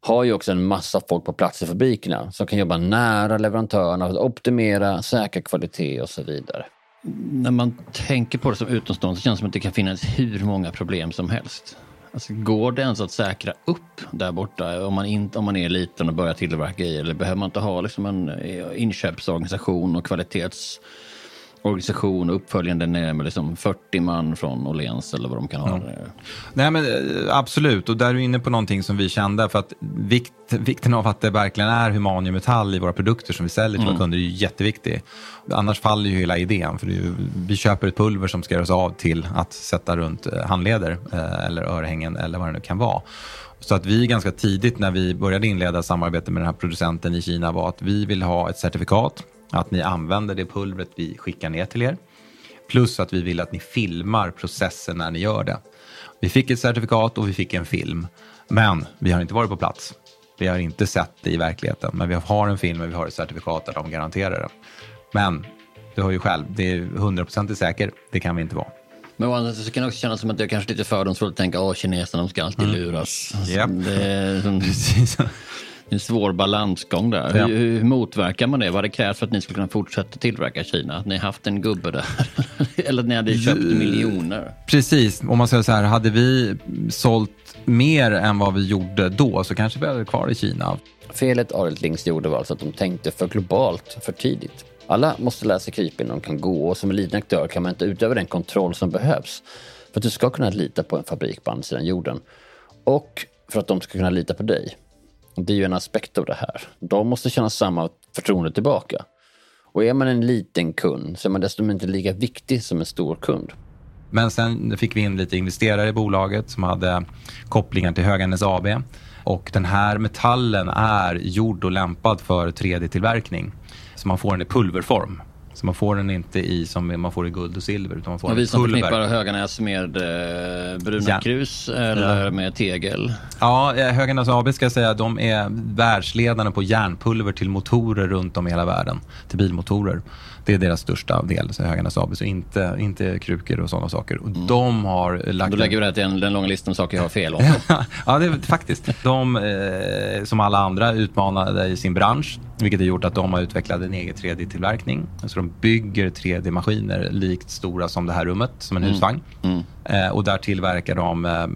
har 0.00 0.24
ju 0.24 0.32
också 0.32 0.52
en 0.52 0.64
massa 0.64 1.00
folk 1.08 1.24
på 1.24 1.32
plats 1.32 1.62
i 1.62 1.66
fabrikerna 1.66 2.32
som 2.32 2.46
kan 2.46 2.58
jobba 2.58 2.76
nära 2.76 3.38
leverantörerna 3.38 4.06
för 4.06 4.14
att 4.14 4.20
optimera, 4.20 5.02
säkra 5.02 5.42
kvalitet 5.42 6.00
och 6.00 6.10
så 6.10 6.22
vidare 6.22 6.64
när 7.02 7.50
man 7.50 7.76
tänker 7.92 8.38
på 8.38 8.50
det 8.50 8.56
som 8.56 8.68
utomstående 8.68 9.20
så 9.20 9.22
känns 9.22 9.38
det 9.38 9.40
som 9.40 9.46
att 9.46 9.52
det 9.52 9.60
kan 9.60 9.72
finnas 9.72 10.02
hur 10.18 10.44
många 10.44 10.70
problem 10.70 11.12
som 11.12 11.30
helst. 11.30 11.76
Alltså, 12.12 12.32
går 12.32 12.72
det 12.72 12.82
ens 12.82 13.00
att 13.00 13.10
säkra 13.10 13.54
upp 13.64 14.00
där 14.10 14.32
borta 14.32 14.86
om 14.86 14.94
man, 14.94 15.06
inte, 15.06 15.38
om 15.38 15.44
man 15.44 15.56
är 15.56 15.68
liten 15.68 16.08
och 16.08 16.14
börjar 16.14 16.34
tillverka 16.34 16.84
i? 16.84 16.96
Eller 16.96 17.14
behöver 17.14 17.38
man 17.38 17.46
inte 17.46 17.60
ha 17.60 17.80
liksom 17.80 18.06
en 18.06 18.28
eh, 18.28 18.82
inköpsorganisation 18.82 19.96
och 19.96 20.06
kvalitets 20.06 20.80
organisation 21.62 22.30
och 22.30 22.36
uppföljande 22.36 22.86
ner 22.86 23.12
med 23.12 23.24
liksom 23.24 23.56
40 23.56 24.00
man 24.00 24.36
från 24.36 24.66
Åhléns 24.66 25.14
eller 25.14 25.28
vad 25.28 25.38
de 25.38 25.48
kan 25.48 25.60
ha. 25.60 25.80
Ja. 25.86 25.92
Nej, 26.52 26.70
men 26.70 26.84
eh, 26.84 27.36
absolut, 27.36 27.88
och 27.88 27.96
där 27.96 28.08
är 28.08 28.14
du 28.14 28.22
inne 28.22 28.38
på 28.38 28.50
någonting 28.50 28.82
som 28.82 28.96
vi 28.96 29.08
kände. 29.08 29.48
För 29.48 29.58
att 29.58 29.72
vikt, 29.96 30.32
vikten 30.48 30.94
av 30.94 31.06
att 31.06 31.20
det 31.20 31.30
verkligen 31.30 31.70
är 31.70 31.90
humanium 31.90 32.34
metall 32.34 32.74
i 32.74 32.78
våra 32.78 32.92
produkter 32.92 33.32
som 33.32 33.46
vi 33.46 33.50
säljer 33.50 33.78
till 33.78 33.86
mm. 33.86 33.94
våra 33.94 34.04
kunder 34.04 34.18
är 34.18 34.22
ju 34.22 34.28
jätteviktig. 34.28 35.02
Annars 35.52 35.80
faller 35.80 36.10
ju 36.10 36.18
hela 36.18 36.38
idén. 36.38 36.78
För 36.78 36.86
ju, 36.86 37.14
vi 37.36 37.56
köper 37.56 37.88
ett 37.88 37.96
pulver 37.96 38.28
som 38.28 38.42
ska 38.42 38.54
göras 38.54 38.70
av 38.70 38.90
till 38.90 39.28
att 39.34 39.52
sätta 39.52 39.96
runt 39.96 40.26
eh, 40.26 40.46
handleder 40.46 40.98
eh, 41.12 41.46
eller 41.46 41.62
örhängen 41.62 42.16
eller 42.16 42.38
vad 42.38 42.48
det 42.48 42.52
nu 42.52 42.60
kan 42.60 42.78
vara. 42.78 43.02
Så 43.60 43.74
att 43.74 43.86
vi 43.86 44.06
ganska 44.06 44.30
tidigt 44.30 44.78
när 44.78 44.90
vi 44.90 45.14
började 45.14 45.46
inleda 45.46 45.82
samarbete 45.82 46.30
med 46.30 46.40
den 46.40 46.46
här 46.46 46.52
producenten 46.52 47.14
i 47.14 47.22
Kina 47.22 47.52
var 47.52 47.68
att 47.68 47.82
vi 47.82 48.06
vill 48.06 48.22
ha 48.22 48.50
ett 48.50 48.58
certifikat 48.58 49.24
att 49.50 49.70
ni 49.70 49.82
använder 49.82 50.34
det 50.34 50.46
pulvret 50.46 50.90
vi 50.96 51.18
skickar 51.18 51.50
ner 51.50 51.64
till 51.64 51.82
er. 51.82 51.96
Plus 52.68 53.00
att 53.00 53.12
vi 53.12 53.22
vill 53.22 53.40
att 53.40 53.52
ni 53.52 53.60
filmar 53.60 54.30
processen 54.30 54.98
när 54.98 55.10
ni 55.10 55.18
gör 55.18 55.44
det. 55.44 55.58
Vi 56.20 56.28
fick 56.28 56.50
ett 56.50 56.60
certifikat 56.60 57.18
och 57.18 57.28
vi 57.28 57.32
fick 57.32 57.54
en 57.54 57.66
film. 57.66 58.06
Men 58.48 58.86
vi 58.98 59.12
har 59.12 59.20
inte 59.20 59.34
varit 59.34 59.50
på 59.50 59.56
plats. 59.56 59.94
Vi 60.38 60.46
har 60.46 60.58
inte 60.58 60.86
sett 60.86 61.12
det 61.20 61.30
i 61.30 61.36
verkligheten. 61.36 61.90
Men 61.94 62.08
vi 62.08 62.14
har 62.14 62.48
en 62.48 62.58
film 62.58 62.80
och 62.80 62.88
vi 62.88 62.94
har 62.94 63.06
ett 63.06 63.14
certifikat 63.14 63.66
där 63.66 63.72
de 63.72 63.90
garanterar 63.90 64.30
det. 64.30 64.48
Men 65.14 65.46
du 65.94 66.02
hör 66.02 66.10
ju 66.10 66.18
själv, 66.18 66.44
det 66.48 66.72
är 66.72 66.80
hundraprocentigt 66.80 67.58
säkert. 67.58 67.90
Det 68.12 68.20
kan 68.20 68.36
vi 68.36 68.42
inte 68.42 68.56
vara. 68.56 68.68
Men 69.16 69.28
å 69.28 69.34
andra 69.34 69.52
sidan 69.52 69.72
kan 69.72 69.82
det 69.82 69.86
också 69.86 69.98
kännas 69.98 70.20
som 70.20 70.30
att 70.30 70.38
det 70.38 70.44
är 70.44 70.48
kanske 70.48 70.70
lite 70.70 70.84
fördomsfullt 70.84 71.32
att 71.32 71.36
tänka 71.36 71.60
att 71.60 71.76
kineserna 71.76 72.22
de 72.22 72.28
ska 72.28 72.44
alltid 72.44 72.68
mm. 72.68 72.80
luras. 72.80 73.32
Alltså, 73.36 73.52
yep. 73.52 73.68
det 73.68 74.42
som... 74.42 75.28
en 75.90 76.00
svår 76.00 76.32
balansgång 76.32 77.10
där. 77.10 77.36
Ja. 77.36 77.46
Hur, 77.46 77.56
hur 77.56 77.84
motverkar 77.84 78.46
man 78.46 78.60
det? 78.60 78.70
Vad 78.70 78.84
det 78.84 78.88
krävs 78.88 79.18
för 79.18 79.26
att 79.26 79.32
ni 79.32 79.40
skulle 79.40 79.54
kunna 79.54 79.68
fortsätta 79.68 80.18
tillverka 80.18 80.64
Kina? 80.64 80.96
Att 80.96 81.06
ni 81.06 81.16
haft 81.16 81.46
en 81.46 81.60
gubbe 81.60 81.90
där? 81.90 82.04
Eller 82.76 83.02
att 83.02 83.08
ni 83.08 83.14
hade 83.14 83.38
köpt 83.38 83.60
miljoner? 83.60 84.52
Precis, 84.66 85.22
om 85.28 85.38
man 85.38 85.48
säger 85.48 85.62
så 85.62 85.72
här, 85.72 85.82
hade 85.82 86.10
vi 86.10 86.56
sålt 86.88 87.30
mer 87.64 88.10
än 88.10 88.38
vad 88.38 88.54
vi 88.54 88.66
gjorde 88.66 89.08
då 89.08 89.44
så 89.44 89.54
kanske 89.54 89.80
vi 89.80 89.86
hade 89.86 90.04
kvar 90.04 90.30
i 90.30 90.34
Kina. 90.34 90.78
Felet 91.12 91.52
Arild 91.52 91.82
Lings 91.82 92.06
gjorde 92.06 92.28
var 92.28 92.38
alltså 92.38 92.54
att 92.54 92.60
de 92.60 92.72
tänkte 92.72 93.10
för 93.10 93.28
globalt 93.28 93.98
för 94.02 94.12
tidigt. 94.12 94.64
Alla 94.86 95.14
måste 95.18 95.46
lära 95.46 95.58
sig 95.58 95.72
krypa 95.72 96.02
innan 96.02 96.18
de 96.18 96.26
kan 96.26 96.40
gå 96.40 96.68
och 96.68 96.76
som 96.76 96.90
en 96.90 96.96
liten 96.96 97.18
aktör 97.18 97.48
kan 97.48 97.62
man 97.62 97.70
inte 97.70 97.84
utöva 97.84 98.14
den 98.14 98.26
kontroll 98.26 98.74
som 98.74 98.90
behövs 98.90 99.42
för 99.92 100.00
att 100.00 100.02
du 100.02 100.10
ska 100.10 100.30
kunna 100.30 100.50
lita 100.50 100.82
på 100.82 100.96
en 100.96 101.04
fabrik 101.04 101.44
på 101.44 101.50
andra 101.50 101.62
sidan 101.62 101.84
jorden. 101.84 102.20
Och 102.84 103.26
för 103.48 103.60
att 103.60 103.66
de 103.66 103.80
ska 103.80 103.92
kunna 103.92 104.10
lita 104.10 104.34
på 104.34 104.42
dig. 104.42 104.76
Det 105.44 105.52
är 105.52 105.56
ju 105.56 105.64
en 105.64 105.72
aspekt 105.72 106.18
av 106.18 106.24
det 106.24 106.34
här. 106.34 106.62
De 106.80 107.08
måste 107.08 107.30
känna 107.30 107.50
samma 107.50 107.88
förtroende 108.14 108.52
tillbaka. 108.52 109.04
Och 109.72 109.84
är 109.84 109.94
man 109.94 110.08
en 110.08 110.26
liten 110.26 110.72
kund 110.72 111.18
så 111.18 111.28
är 111.28 111.30
man 111.30 111.40
dessutom 111.40 111.70
inte 111.70 111.86
lika 111.86 112.12
viktig 112.12 112.62
som 112.62 112.78
en 112.78 112.86
stor 112.86 113.16
kund. 113.16 113.52
Men 114.10 114.30
sen 114.30 114.76
fick 114.76 114.96
vi 114.96 115.00
in 115.00 115.16
lite 115.16 115.36
investerare 115.36 115.88
i 115.88 115.92
bolaget 115.92 116.50
som 116.50 116.62
hade 116.62 117.04
kopplingar 117.48 117.92
till 117.92 118.04
Höganäs 118.04 118.42
AB. 118.42 118.66
Och 119.24 119.50
den 119.52 119.64
här 119.64 119.98
metallen 119.98 120.68
är 120.68 121.14
gjord 121.14 121.64
och 121.64 121.70
lämpad 121.70 122.20
för 122.20 122.50
3D-tillverkning. 122.50 123.52
Så 123.96 124.08
man 124.08 124.18
får 124.18 124.30
den 124.30 124.42
i 124.42 124.44
pulverform. 124.44 125.22
Så 125.60 125.66
man 125.66 125.74
får 125.74 125.96
den 125.96 126.10
inte 126.10 126.38
i 126.40 126.66
som 126.66 127.00
man 127.00 127.12
får 127.12 127.26
i 127.26 127.30
guld 127.30 127.56
och 127.56 127.62
silver. 127.62 127.96
Utan 127.96 128.10
man 128.12 128.18
får 128.18 128.30
och 128.30 128.38
vi 128.38 128.46
som 128.46 128.62
förknippar 128.64 129.06
Höganäs 129.06 129.60
med 129.60 129.96
eh, 129.96 130.78
bruna 130.78 131.04
Ja. 131.08 131.20
krus 131.20 131.68
eller 131.68 132.30
med 132.30 132.54
tegel. 132.54 133.12
Ja, 133.40 133.74
eh, 133.76 133.86
Höganäs 133.92 134.28
AB 134.28 134.52
ska 134.54 134.64
jag 134.64 134.72
säga, 134.72 134.94
de 134.94 135.18
är 135.18 135.48
världsledande 135.76 136.52
på 136.52 136.62
järnpulver 136.62 137.32
till 137.32 137.48
motorer 137.50 138.08
runt 138.08 138.36
om 138.36 138.46
i 138.46 138.50
hela 138.50 138.64
världen. 138.64 139.00
Till 139.28 139.38
bilmotorer. 139.38 140.02
Det 140.50 140.54
är 140.54 140.58
deras 140.58 140.80
största 140.80 141.22
del, 141.22 141.52
så 141.54 141.62
Höganäs 141.62 141.98
AB. 141.98 142.16
Så 142.16 142.24
inte, 142.24 142.76
inte 142.78 143.18
krukor 143.18 143.60
och 143.60 143.70
sådana 143.70 143.88
saker. 143.88 144.22
Och 144.22 144.30
de 144.30 144.84
har 144.84 145.12
lagt... 145.12 145.30
Mm. 145.30 145.50
Då 145.50 145.56
lägger 145.56 145.80
vi 145.80 145.86
det 145.86 145.92
till 145.92 146.02
en, 146.02 146.20
den 146.20 146.32
långa 146.32 146.46
listan 146.46 146.70
med 146.70 146.76
saker 146.76 146.96
jag 146.96 147.04
har 147.04 147.08
fel 147.08 147.34
om. 147.34 147.42
ja, 148.06 148.18
det 148.18 148.46
faktiskt. 148.46 148.90
De, 149.02 149.36
eh, 149.36 150.24
som 150.24 150.40
alla 150.40 150.58
andra, 150.58 150.92
utmanade 150.92 151.66
i 151.66 151.76
sin 151.76 151.94
bransch. 151.94 152.38
Vilket 152.58 152.80
har 152.80 152.84
gjort 152.84 153.04
att 153.04 153.14
de 153.14 153.32
har 153.32 153.40
utvecklat 153.40 153.82
en 153.82 153.94
egen 153.94 154.14
3D-tillverkning. 154.14 155.06
Så 155.26 155.36
de 155.36 155.52
bygger 155.60 156.10
3D-maskiner 156.10 157.08
likt 157.10 157.50
stora 157.50 157.88
som 157.88 158.06
det 158.06 158.12
här 158.12 158.24
rummet, 158.24 158.52
som 158.58 158.76
en 158.76 158.82
husvagn. 158.82 159.20
Eh, 159.84 160.08
och 160.08 160.24
där 160.24 160.38
tillverkar 160.38 160.94
de 160.94 161.24
eh, 161.24 161.46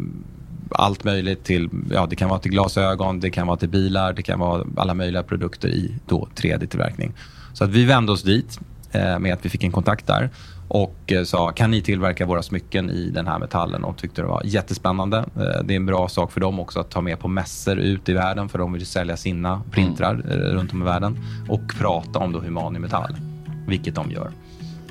allt 0.70 1.04
möjligt 1.04 1.44
till, 1.44 1.68
ja 1.90 2.06
det 2.10 2.16
kan 2.16 2.28
vara 2.28 2.40
till 2.40 2.50
glasögon, 2.50 3.20
det 3.20 3.30
kan 3.30 3.46
vara 3.46 3.56
till 3.56 3.68
bilar, 3.68 4.12
det 4.12 4.22
kan 4.22 4.38
vara 4.38 4.64
alla 4.76 4.94
möjliga 4.94 5.22
produkter 5.22 5.68
i 5.68 5.94
då 6.06 6.28
3D-tillverkning. 6.36 7.12
Så 7.52 7.64
att 7.64 7.70
vi 7.70 7.84
vände 7.84 8.12
oss 8.12 8.22
dit 8.22 8.60
med 8.94 9.32
att 9.32 9.44
vi 9.44 9.48
fick 9.48 9.64
en 9.64 9.72
kontakt 9.72 10.06
där 10.06 10.30
och 10.68 11.12
eh, 11.12 11.24
sa 11.24 11.50
kan 11.50 11.70
ni 11.70 11.82
tillverka 11.82 12.26
våra 12.26 12.42
smycken 12.42 12.90
i 12.90 13.10
den 13.10 13.26
här 13.26 13.38
metallen 13.38 13.84
och 13.84 13.96
tyckte 13.96 14.22
det 14.22 14.28
var 14.28 14.42
jättespännande. 14.44 15.18
Eh, 15.18 15.64
det 15.64 15.74
är 15.74 15.76
en 15.76 15.86
bra 15.86 16.08
sak 16.08 16.32
för 16.32 16.40
dem 16.40 16.60
också 16.60 16.80
att 16.80 16.90
ta 16.90 17.00
med 17.00 17.18
på 17.18 17.28
mässor 17.28 17.78
ut 17.78 18.08
i 18.08 18.12
världen 18.12 18.48
för 18.48 18.58
de 18.58 18.72
vill 18.72 18.86
sälja 18.86 19.16
sina 19.16 19.62
printrar 19.70 20.22
eh, 20.30 20.34
runt 20.34 20.72
om 20.72 20.82
i 20.82 20.84
världen 20.84 21.18
och 21.48 21.60
prata 21.78 22.18
om 22.18 22.32
då 22.32 22.40
humanimetall, 22.40 23.16
vilket 23.66 23.94
de 23.94 24.10
gör. 24.10 24.30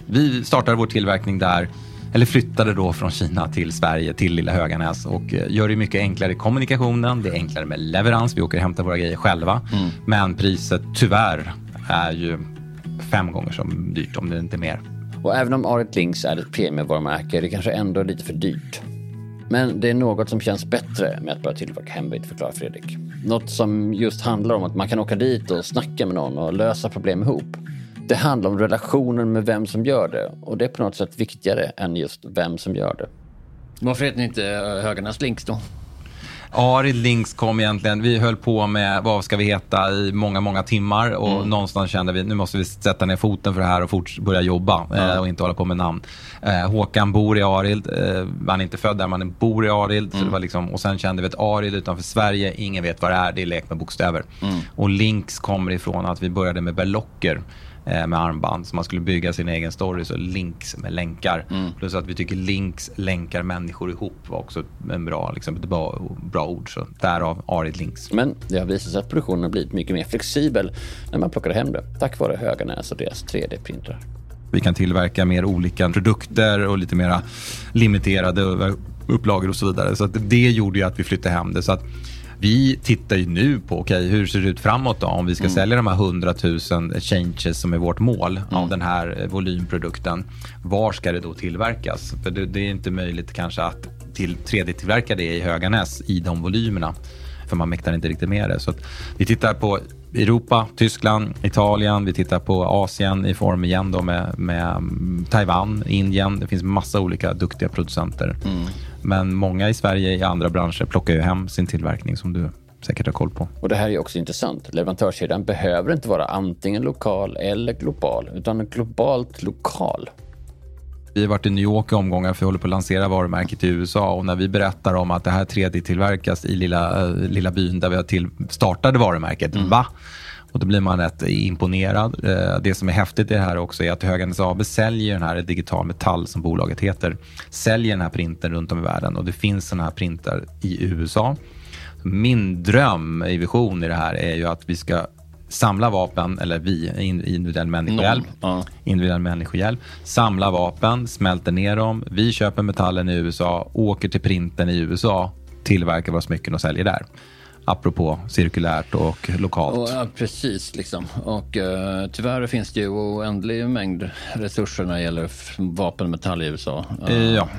Vi 0.05 0.43
startade 0.43 0.77
vår 0.77 0.88
tillverkning 0.88 1.39
där, 1.39 1.69
eller 2.13 2.25
flyttade 2.25 2.74
då 2.74 2.93
från 2.93 3.12
Kina 3.12 3.48
till 3.48 3.72
Sverige, 3.72 4.13
till 4.13 4.33
lilla 4.33 4.51
Höganäs 4.51 5.05
och 5.05 5.33
eh, 5.33 5.45
gör 5.50 5.67
det 5.67 5.75
mycket 5.75 6.01
enklare 6.01 6.31
i 6.31 6.36
kommunikationen. 6.36 7.22
Det 7.22 7.29
är 7.29 7.33
enklare 7.33 7.65
med 7.65 7.79
leverans. 7.79 8.38
Vi 8.38 8.41
åker 8.41 8.57
och 8.57 8.62
hämtar 8.62 8.83
våra 8.83 8.98
grejer 8.98 9.15
själva. 9.15 9.62
Men 10.05 10.36
priset 10.36 10.81
tyvärr 10.95 11.53
är 11.89 12.12
ju 12.12 12.39
fem 13.12 13.32
gånger 13.32 13.52
så 13.52 13.64
dyrt, 13.96 14.18
om 14.18 14.30
det 14.30 14.40
inte 14.40 14.56
är 14.56 14.60
mer. 14.60 14.80
Och 15.24 15.36
även 15.36 15.54
om 15.54 15.66
Arit 15.66 15.96
Links 15.96 16.26
är 16.26 16.38
ett 16.38 16.52
premiumvarumärke 16.52 17.38
är 17.38 17.42
det 17.42 17.50
kanske 17.50 17.72
ändå 17.72 18.04
lite 18.04 18.24
för 18.24 18.34
dyrt. 18.34 18.82
Men 19.50 19.80
det 19.80 19.90
är 19.90 19.94
något 19.94 20.30
som 20.30 20.40
känns 20.40 20.66
bättre 20.66 21.20
med 21.22 21.34
att 21.34 21.42
börja 21.42 21.58
tillverka 21.58 21.94
hembyte, 21.94 22.28
förklarar 22.28 22.52
Fredrik. 22.52 22.98
Något 23.26 23.50
som 23.50 23.94
just 23.94 24.22
handlar 24.22 24.56
om 24.56 24.64
att 24.64 24.76
man 24.76 24.88
kan 24.88 25.00
åka 25.00 25.16
dit 25.16 25.52
och 25.52 25.66
snacka 25.66 26.06
med 26.06 26.16
någon 26.16 26.38
och 26.38 26.54
lösa 26.54 26.90
problem 26.90 27.22
ihop. 27.22 27.58
Det 28.08 28.16
handlar 28.16 28.50
om 28.50 28.60
relationen 28.60 29.32
med 29.32 29.46
vem 29.46 29.66
som 29.66 29.86
gör 29.86 30.08
det 30.08 30.32
och 30.42 30.58
det 30.58 30.66
är 30.66 30.70
på 30.70 30.84
något 30.84 30.96
sätt 30.96 31.20
viktigare 31.20 31.72
än 31.78 31.96
just 31.96 32.26
vem 32.26 32.58
som 32.58 32.76
gör 32.76 32.96
det. 32.98 33.08
Varför 33.82 34.06
heter 34.06 34.18
ni 34.18 34.24
inte 34.24 34.48
eh, 34.48 34.84
Höganäs 34.84 35.22
Links 35.22 35.46
då? 35.46 35.60
Arid 36.55 36.95
Links 36.95 37.33
kom 37.33 37.60
egentligen, 37.60 38.01
vi 38.01 38.19
höll 38.19 38.36
på 38.36 38.67
med 38.67 39.03
vad 39.03 39.25
ska 39.25 39.38
vi 39.38 39.43
heta 39.43 39.91
i 39.91 40.12
många, 40.13 40.41
många 40.41 40.63
timmar. 40.63 41.12
Och 41.12 41.48
någonstans 41.48 41.91
kände 41.91 42.13
vi 42.13 42.24
nu 42.24 42.36
måste 42.36 42.57
vi 42.57 42.65
sätta 42.65 43.05
ner 43.05 43.15
foten 43.15 43.53
för 43.53 43.62
det 43.62 43.67
här 43.67 43.81
och 43.83 43.89
fort, 43.89 44.19
börja 44.19 44.41
jobba 44.41 44.88
eh, 44.95 45.19
och 45.19 45.27
inte 45.27 45.43
hålla 45.43 45.53
på 45.53 45.65
med 45.65 45.77
namn. 45.77 46.01
Eh, 46.41 46.72
Håkan 46.72 47.12
bor 47.12 47.38
i 47.38 47.43
Arild, 47.43 47.88
eh, 47.88 48.27
han 48.48 48.60
är 48.60 48.63
inte 48.63 48.77
född 48.77 48.98
där, 48.98 49.07
men 49.07 49.22
han 49.22 49.36
bor 49.39 49.65
i 49.65 49.69
Arild. 49.69 50.12
Så 50.12 50.24
det 50.24 50.31
var 50.31 50.39
liksom, 50.39 50.69
och 50.69 50.79
sen 50.79 50.98
kände 50.98 51.22
vi 51.22 51.27
att 51.27 51.39
Arild 51.39 51.75
utanför 51.75 52.03
Sverige, 52.03 52.53
ingen 52.57 52.83
vet 52.83 53.01
vad 53.01 53.12
det 53.12 53.17
är, 53.17 53.31
det 53.31 53.41
är 53.41 53.45
lek 53.45 53.69
med 53.69 53.77
bokstäver. 53.77 54.24
Och 54.75 54.89
Links 54.89 55.39
kommer 55.39 55.72
ifrån 55.72 56.05
att 56.05 56.24
vi 56.24 56.29
började 56.29 56.62
med 56.62 56.75
berlocker 56.75 57.41
med 57.86 58.13
armband. 58.13 58.68
Så 58.68 58.75
man 58.75 58.86
skulle 58.86 59.02
bygga 59.02 59.34
sin 59.34 59.50
egen 59.50 59.72
story, 59.72 60.06
så 60.06 60.18
links 60.18 60.78
med 60.78 60.94
länkar. 60.94 61.46
Plus 61.80 61.96
att 61.96 62.08
vi 62.08 62.16
tycker 62.16 62.36
links 62.36 62.92
länkar 62.96 63.44
människor 63.44 63.92
ihop 63.92 64.16
var 64.28 64.38
också 64.38 64.63
en 64.92 65.06
bra, 65.06 65.32
liksom, 65.36 65.56
ett 65.56 65.66
bra, 65.66 66.02
bra 66.32 66.46
ord. 66.46 66.74
Så 66.74 66.88
därav 67.02 67.44
Arid 67.48 67.78
Links. 67.78 68.12
Men 68.12 68.36
det 68.48 68.60
har 68.60 68.66
visat 68.66 68.92
sig 68.92 69.00
att 69.00 69.10
produktionen 69.10 69.44
har 69.44 69.50
blivit 69.50 69.74
mycket 69.74 69.94
mer 69.94 70.04
flexibel 70.04 70.72
när 71.12 71.20
man 71.20 71.30
plockar 71.30 71.52
hem 71.52 71.72
det 71.72 71.84
tack 72.00 72.20
vare 72.20 72.38
Höganäs 72.38 72.92
och 72.92 72.98
deras 72.98 73.25
3D-printrar. 73.25 74.00
Vi 74.52 74.60
kan 74.60 74.74
tillverka 74.74 75.25
mer 75.25 75.46
olika 75.46 75.90
produkter 75.90 76.68
och 76.68 76.78
lite 76.78 76.96
mera 76.96 77.22
limiterade 77.72 78.74
upplagor 79.08 79.50
och 79.50 79.56
så 79.56 79.68
vidare. 79.68 79.96
Så 79.96 80.08
det 80.08 80.50
gjorde 80.50 80.80
ju 80.80 80.86
att 80.86 81.00
vi 81.00 81.04
flyttade 81.04 81.36
hem 81.36 81.54
det. 81.54 81.63
Så 81.63 81.72
att 81.72 81.84
vi 82.40 82.80
tittar 82.84 83.16
ju 83.16 83.25
nu 83.25 83.60
på, 83.60 83.80
okej, 83.80 84.08
hur 84.08 84.25
ser 84.25 84.40
det 84.40 84.50
ut 84.50 84.60
framåt 84.60 85.00
då? 85.00 85.08
Om 85.08 85.25
vi 85.25 85.36
ska 85.36 85.50
sälja 85.50 85.78
de 85.78 85.88
här 85.88 85.94
100 85.94 86.34
000 86.44 86.60
changes 87.00 87.60
som 87.60 87.74
är 87.74 87.78
vårt 87.78 88.00
mål 88.00 88.42
av 88.52 88.70
den 88.70 88.82
här 88.82 89.22
eh, 89.22 89.28
volymprodukten. 89.28 90.25
Var 90.63 90.92
ska 90.92 91.12
det 91.12 91.20
då 91.20 91.34
tillverkas? 91.34 92.13
För 92.24 92.32
det, 92.32 92.46
det 92.46 92.60
är 92.60 92.70
inte 92.70 92.92
möjligt 92.92 93.34
kanske 93.34 93.62
att 93.62 93.88
till 94.13 94.36
3D-tillverka 94.36 95.16
det 95.16 95.36
i 95.36 95.42
Höganäs 95.42 96.02
i 96.06 96.20
de 96.20 96.42
volymerna. 96.42 96.96
För 97.48 97.56
man 97.56 97.70
mäktar 97.70 97.94
inte 97.94 98.08
riktigt 98.08 98.30
med 98.30 98.50
det. 98.50 98.60
Så 98.60 98.74
vi 99.18 99.25
tittar 99.25 99.54
på 99.54 99.80
Europa, 100.16 100.68
Tyskland, 100.75 101.34
Italien. 101.44 102.06
Vi 102.06 102.13
tittar 102.13 102.40
på 102.40 102.66
Asien 102.66 103.25
i 103.25 103.34
form 103.34 103.63
igen 103.63 103.92
då 103.92 104.02
med, 104.02 104.40
med 104.40 104.68
mm, 104.68 105.25
Taiwan, 105.30 105.84
Indien. 105.88 106.40
Det 106.40 106.48
finns 106.48 106.63
massa 106.63 107.00
olika 107.00 107.34
duktiga 107.34 107.70
producenter. 107.70 108.36
Men 109.03 109.36
många 109.36 109.69
i 109.69 109.74
Sverige 109.74 110.13
i 110.15 110.24
andra 110.24 110.50
branscher 110.50 110.86
plockar 110.86 111.13
ju 111.13 111.22
hem 111.22 111.50
sin 111.50 111.67
tillverkning 111.67 112.17
som 112.17 112.33
du 112.33 112.50
säkert 112.86 113.05
har 113.05 113.13
koll 113.13 113.29
på. 113.29 113.48
Och 113.62 113.69
det 113.69 113.75
här 113.75 113.89
är 113.89 114.00
också 114.00 114.17
intressant. 114.17 114.74
Leverantörskedjan 114.74 115.43
behöver 115.43 115.93
inte 115.93 116.07
vara 116.07 116.25
antingen 116.25 116.81
lokal 116.81 117.38
eller 117.38 117.74
global, 117.74 118.29
utan 118.36 118.65
globalt 118.65 119.43
lokal. 119.43 120.10
Vi 121.15 121.22
har 121.22 121.27
varit 121.27 121.45
i 121.45 121.50
New 121.50 121.63
York 121.63 121.91
i 121.91 121.95
omgångar 121.95 122.33
för 122.33 122.39
vi 122.39 122.45
håller 122.45 122.60
på 122.60 122.67
att 122.67 122.72
lansera 122.72 123.07
varumärket 123.07 123.63
i 123.63 123.67
USA 123.67 124.13
och 124.13 124.25
när 124.25 124.36
vi 124.36 124.48
berättar 124.48 124.93
om 124.93 125.12
att 125.12 125.24
det 125.24 125.31
här 125.31 125.45
3D-tillverkas 125.45 126.45
i 126.45 126.55
lilla, 126.55 127.01
eh, 127.01 127.15
lilla 127.15 127.51
byn 127.51 127.79
där 127.79 127.89
vi 127.89 127.95
har 127.95 128.03
till 128.03 128.27
startade 128.50 129.00
varumärket, 129.00 129.55
va? 129.55 129.88
Och 130.53 130.60
då 130.60 130.65
blir 130.65 130.79
man 130.81 131.00
rätt 131.00 131.24
imponerad. 131.27 132.25
Eh, 132.25 132.60
Det 132.62 132.74
som 132.75 132.89
är 132.89 132.93
häftigt 132.93 133.31
i 133.31 133.33
det 133.33 133.39
här 133.39 133.57
också 133.57 133.83
är 133.83 133.91
att 133.91 134.03
Höganäs 134.03 134.39
AB 134.39 134.65
säljer 134.65 135.13
den 135.13 135.24
här 135.24 135.41
Digital 135.41 135.86
Metall, 135.86 136.27
som 136.27 136.41
bolaget 136.41 136.79
heter, 136.79 137.17
säljer 137.50 137.91
den 137.93 138.01
här 138.01 138.10
printen 138.10 138.51
runt 138.51 138.72
om 138.72 138.79
i 138.79 138.81
världen 138.81 139.15
och 139.15 139.25
det 139.25 139.31
finns 139.31 139.67
sådana 139.67 139.83
här 139.83 139.91
printar 139.91 140.43
i 140.62 140.83
USA. 140.83 141.36
Min 142.03 142.63
dröm 142.63 143.24
i 143.24 143.38
vision 143.38 143.83
i 143.83 143.88
det 143.88 143.93
här 143.93 144.13
är 144.15 144.36
ju 144.36 144.45
att 144.48 144.62
vi 144.65 144.75
ska 144.75 145.05
samla 145.50 145.89
vapen, 145.89 146.39
eller 146.39 146.60
vi, 146.60 146.91
in- 147.00 147.24
individuell 147.25 147.67
människohjälp, 147.67 148.24
Ja. 148.41 148.63
individuell 148.83 149.19
människohjälp, 149.22 149.79
samla 150.03 150.51
vapen, 150.51 151.07
smälter 151.07 151.51
ner 151.51 151.75
dem, 151.75 152.03
vi 152.12 152.31
köper 152.31 152.63
metallen 152.63 153.10
i 153.10 153.13
USA, 153.15 153.69
åker 153.74 154.10
till 154.10 154.22
printen 154.22 154.69
i 154.69 154.77
USA, 154.77 155.31
tillverkar 155.63 156.12
våra 156.12 156.22
smycken 156.22 156.53
och 156.53 156.62
säljer 156.62 156.83
där. 156.83 157.05
Apropå 157.65 158.20
cirkulärt 158.29 158.96
och 158.96 159.29
lokalt. 159.39 159.77
Och, 159.77 159.89
ja, 159.89 160.08
precis, 160.15 160.75
liksom. 160.75 161.08
Och 161.24 161.58
eh, 161.58 162.08
tyvärr 162.12 162.48
finns 162.48 162.74
det 162.74 162.79
ju 162.79 162.88
oändlig 162.88 163.70
mängd 163.70 164.10
resurser 164.34 164.84
när 164.86 164.93
det 164.93 165.01
gäller 165.01 165.24
f- 165.25 165.55
vapen 165.58 166.05
och 166.05 166.12
metall 166.12 166.41
i 166.41 166.46
USA. 166.46 166.86
Eh, 167.10 167.24
ja. 167.34 167.50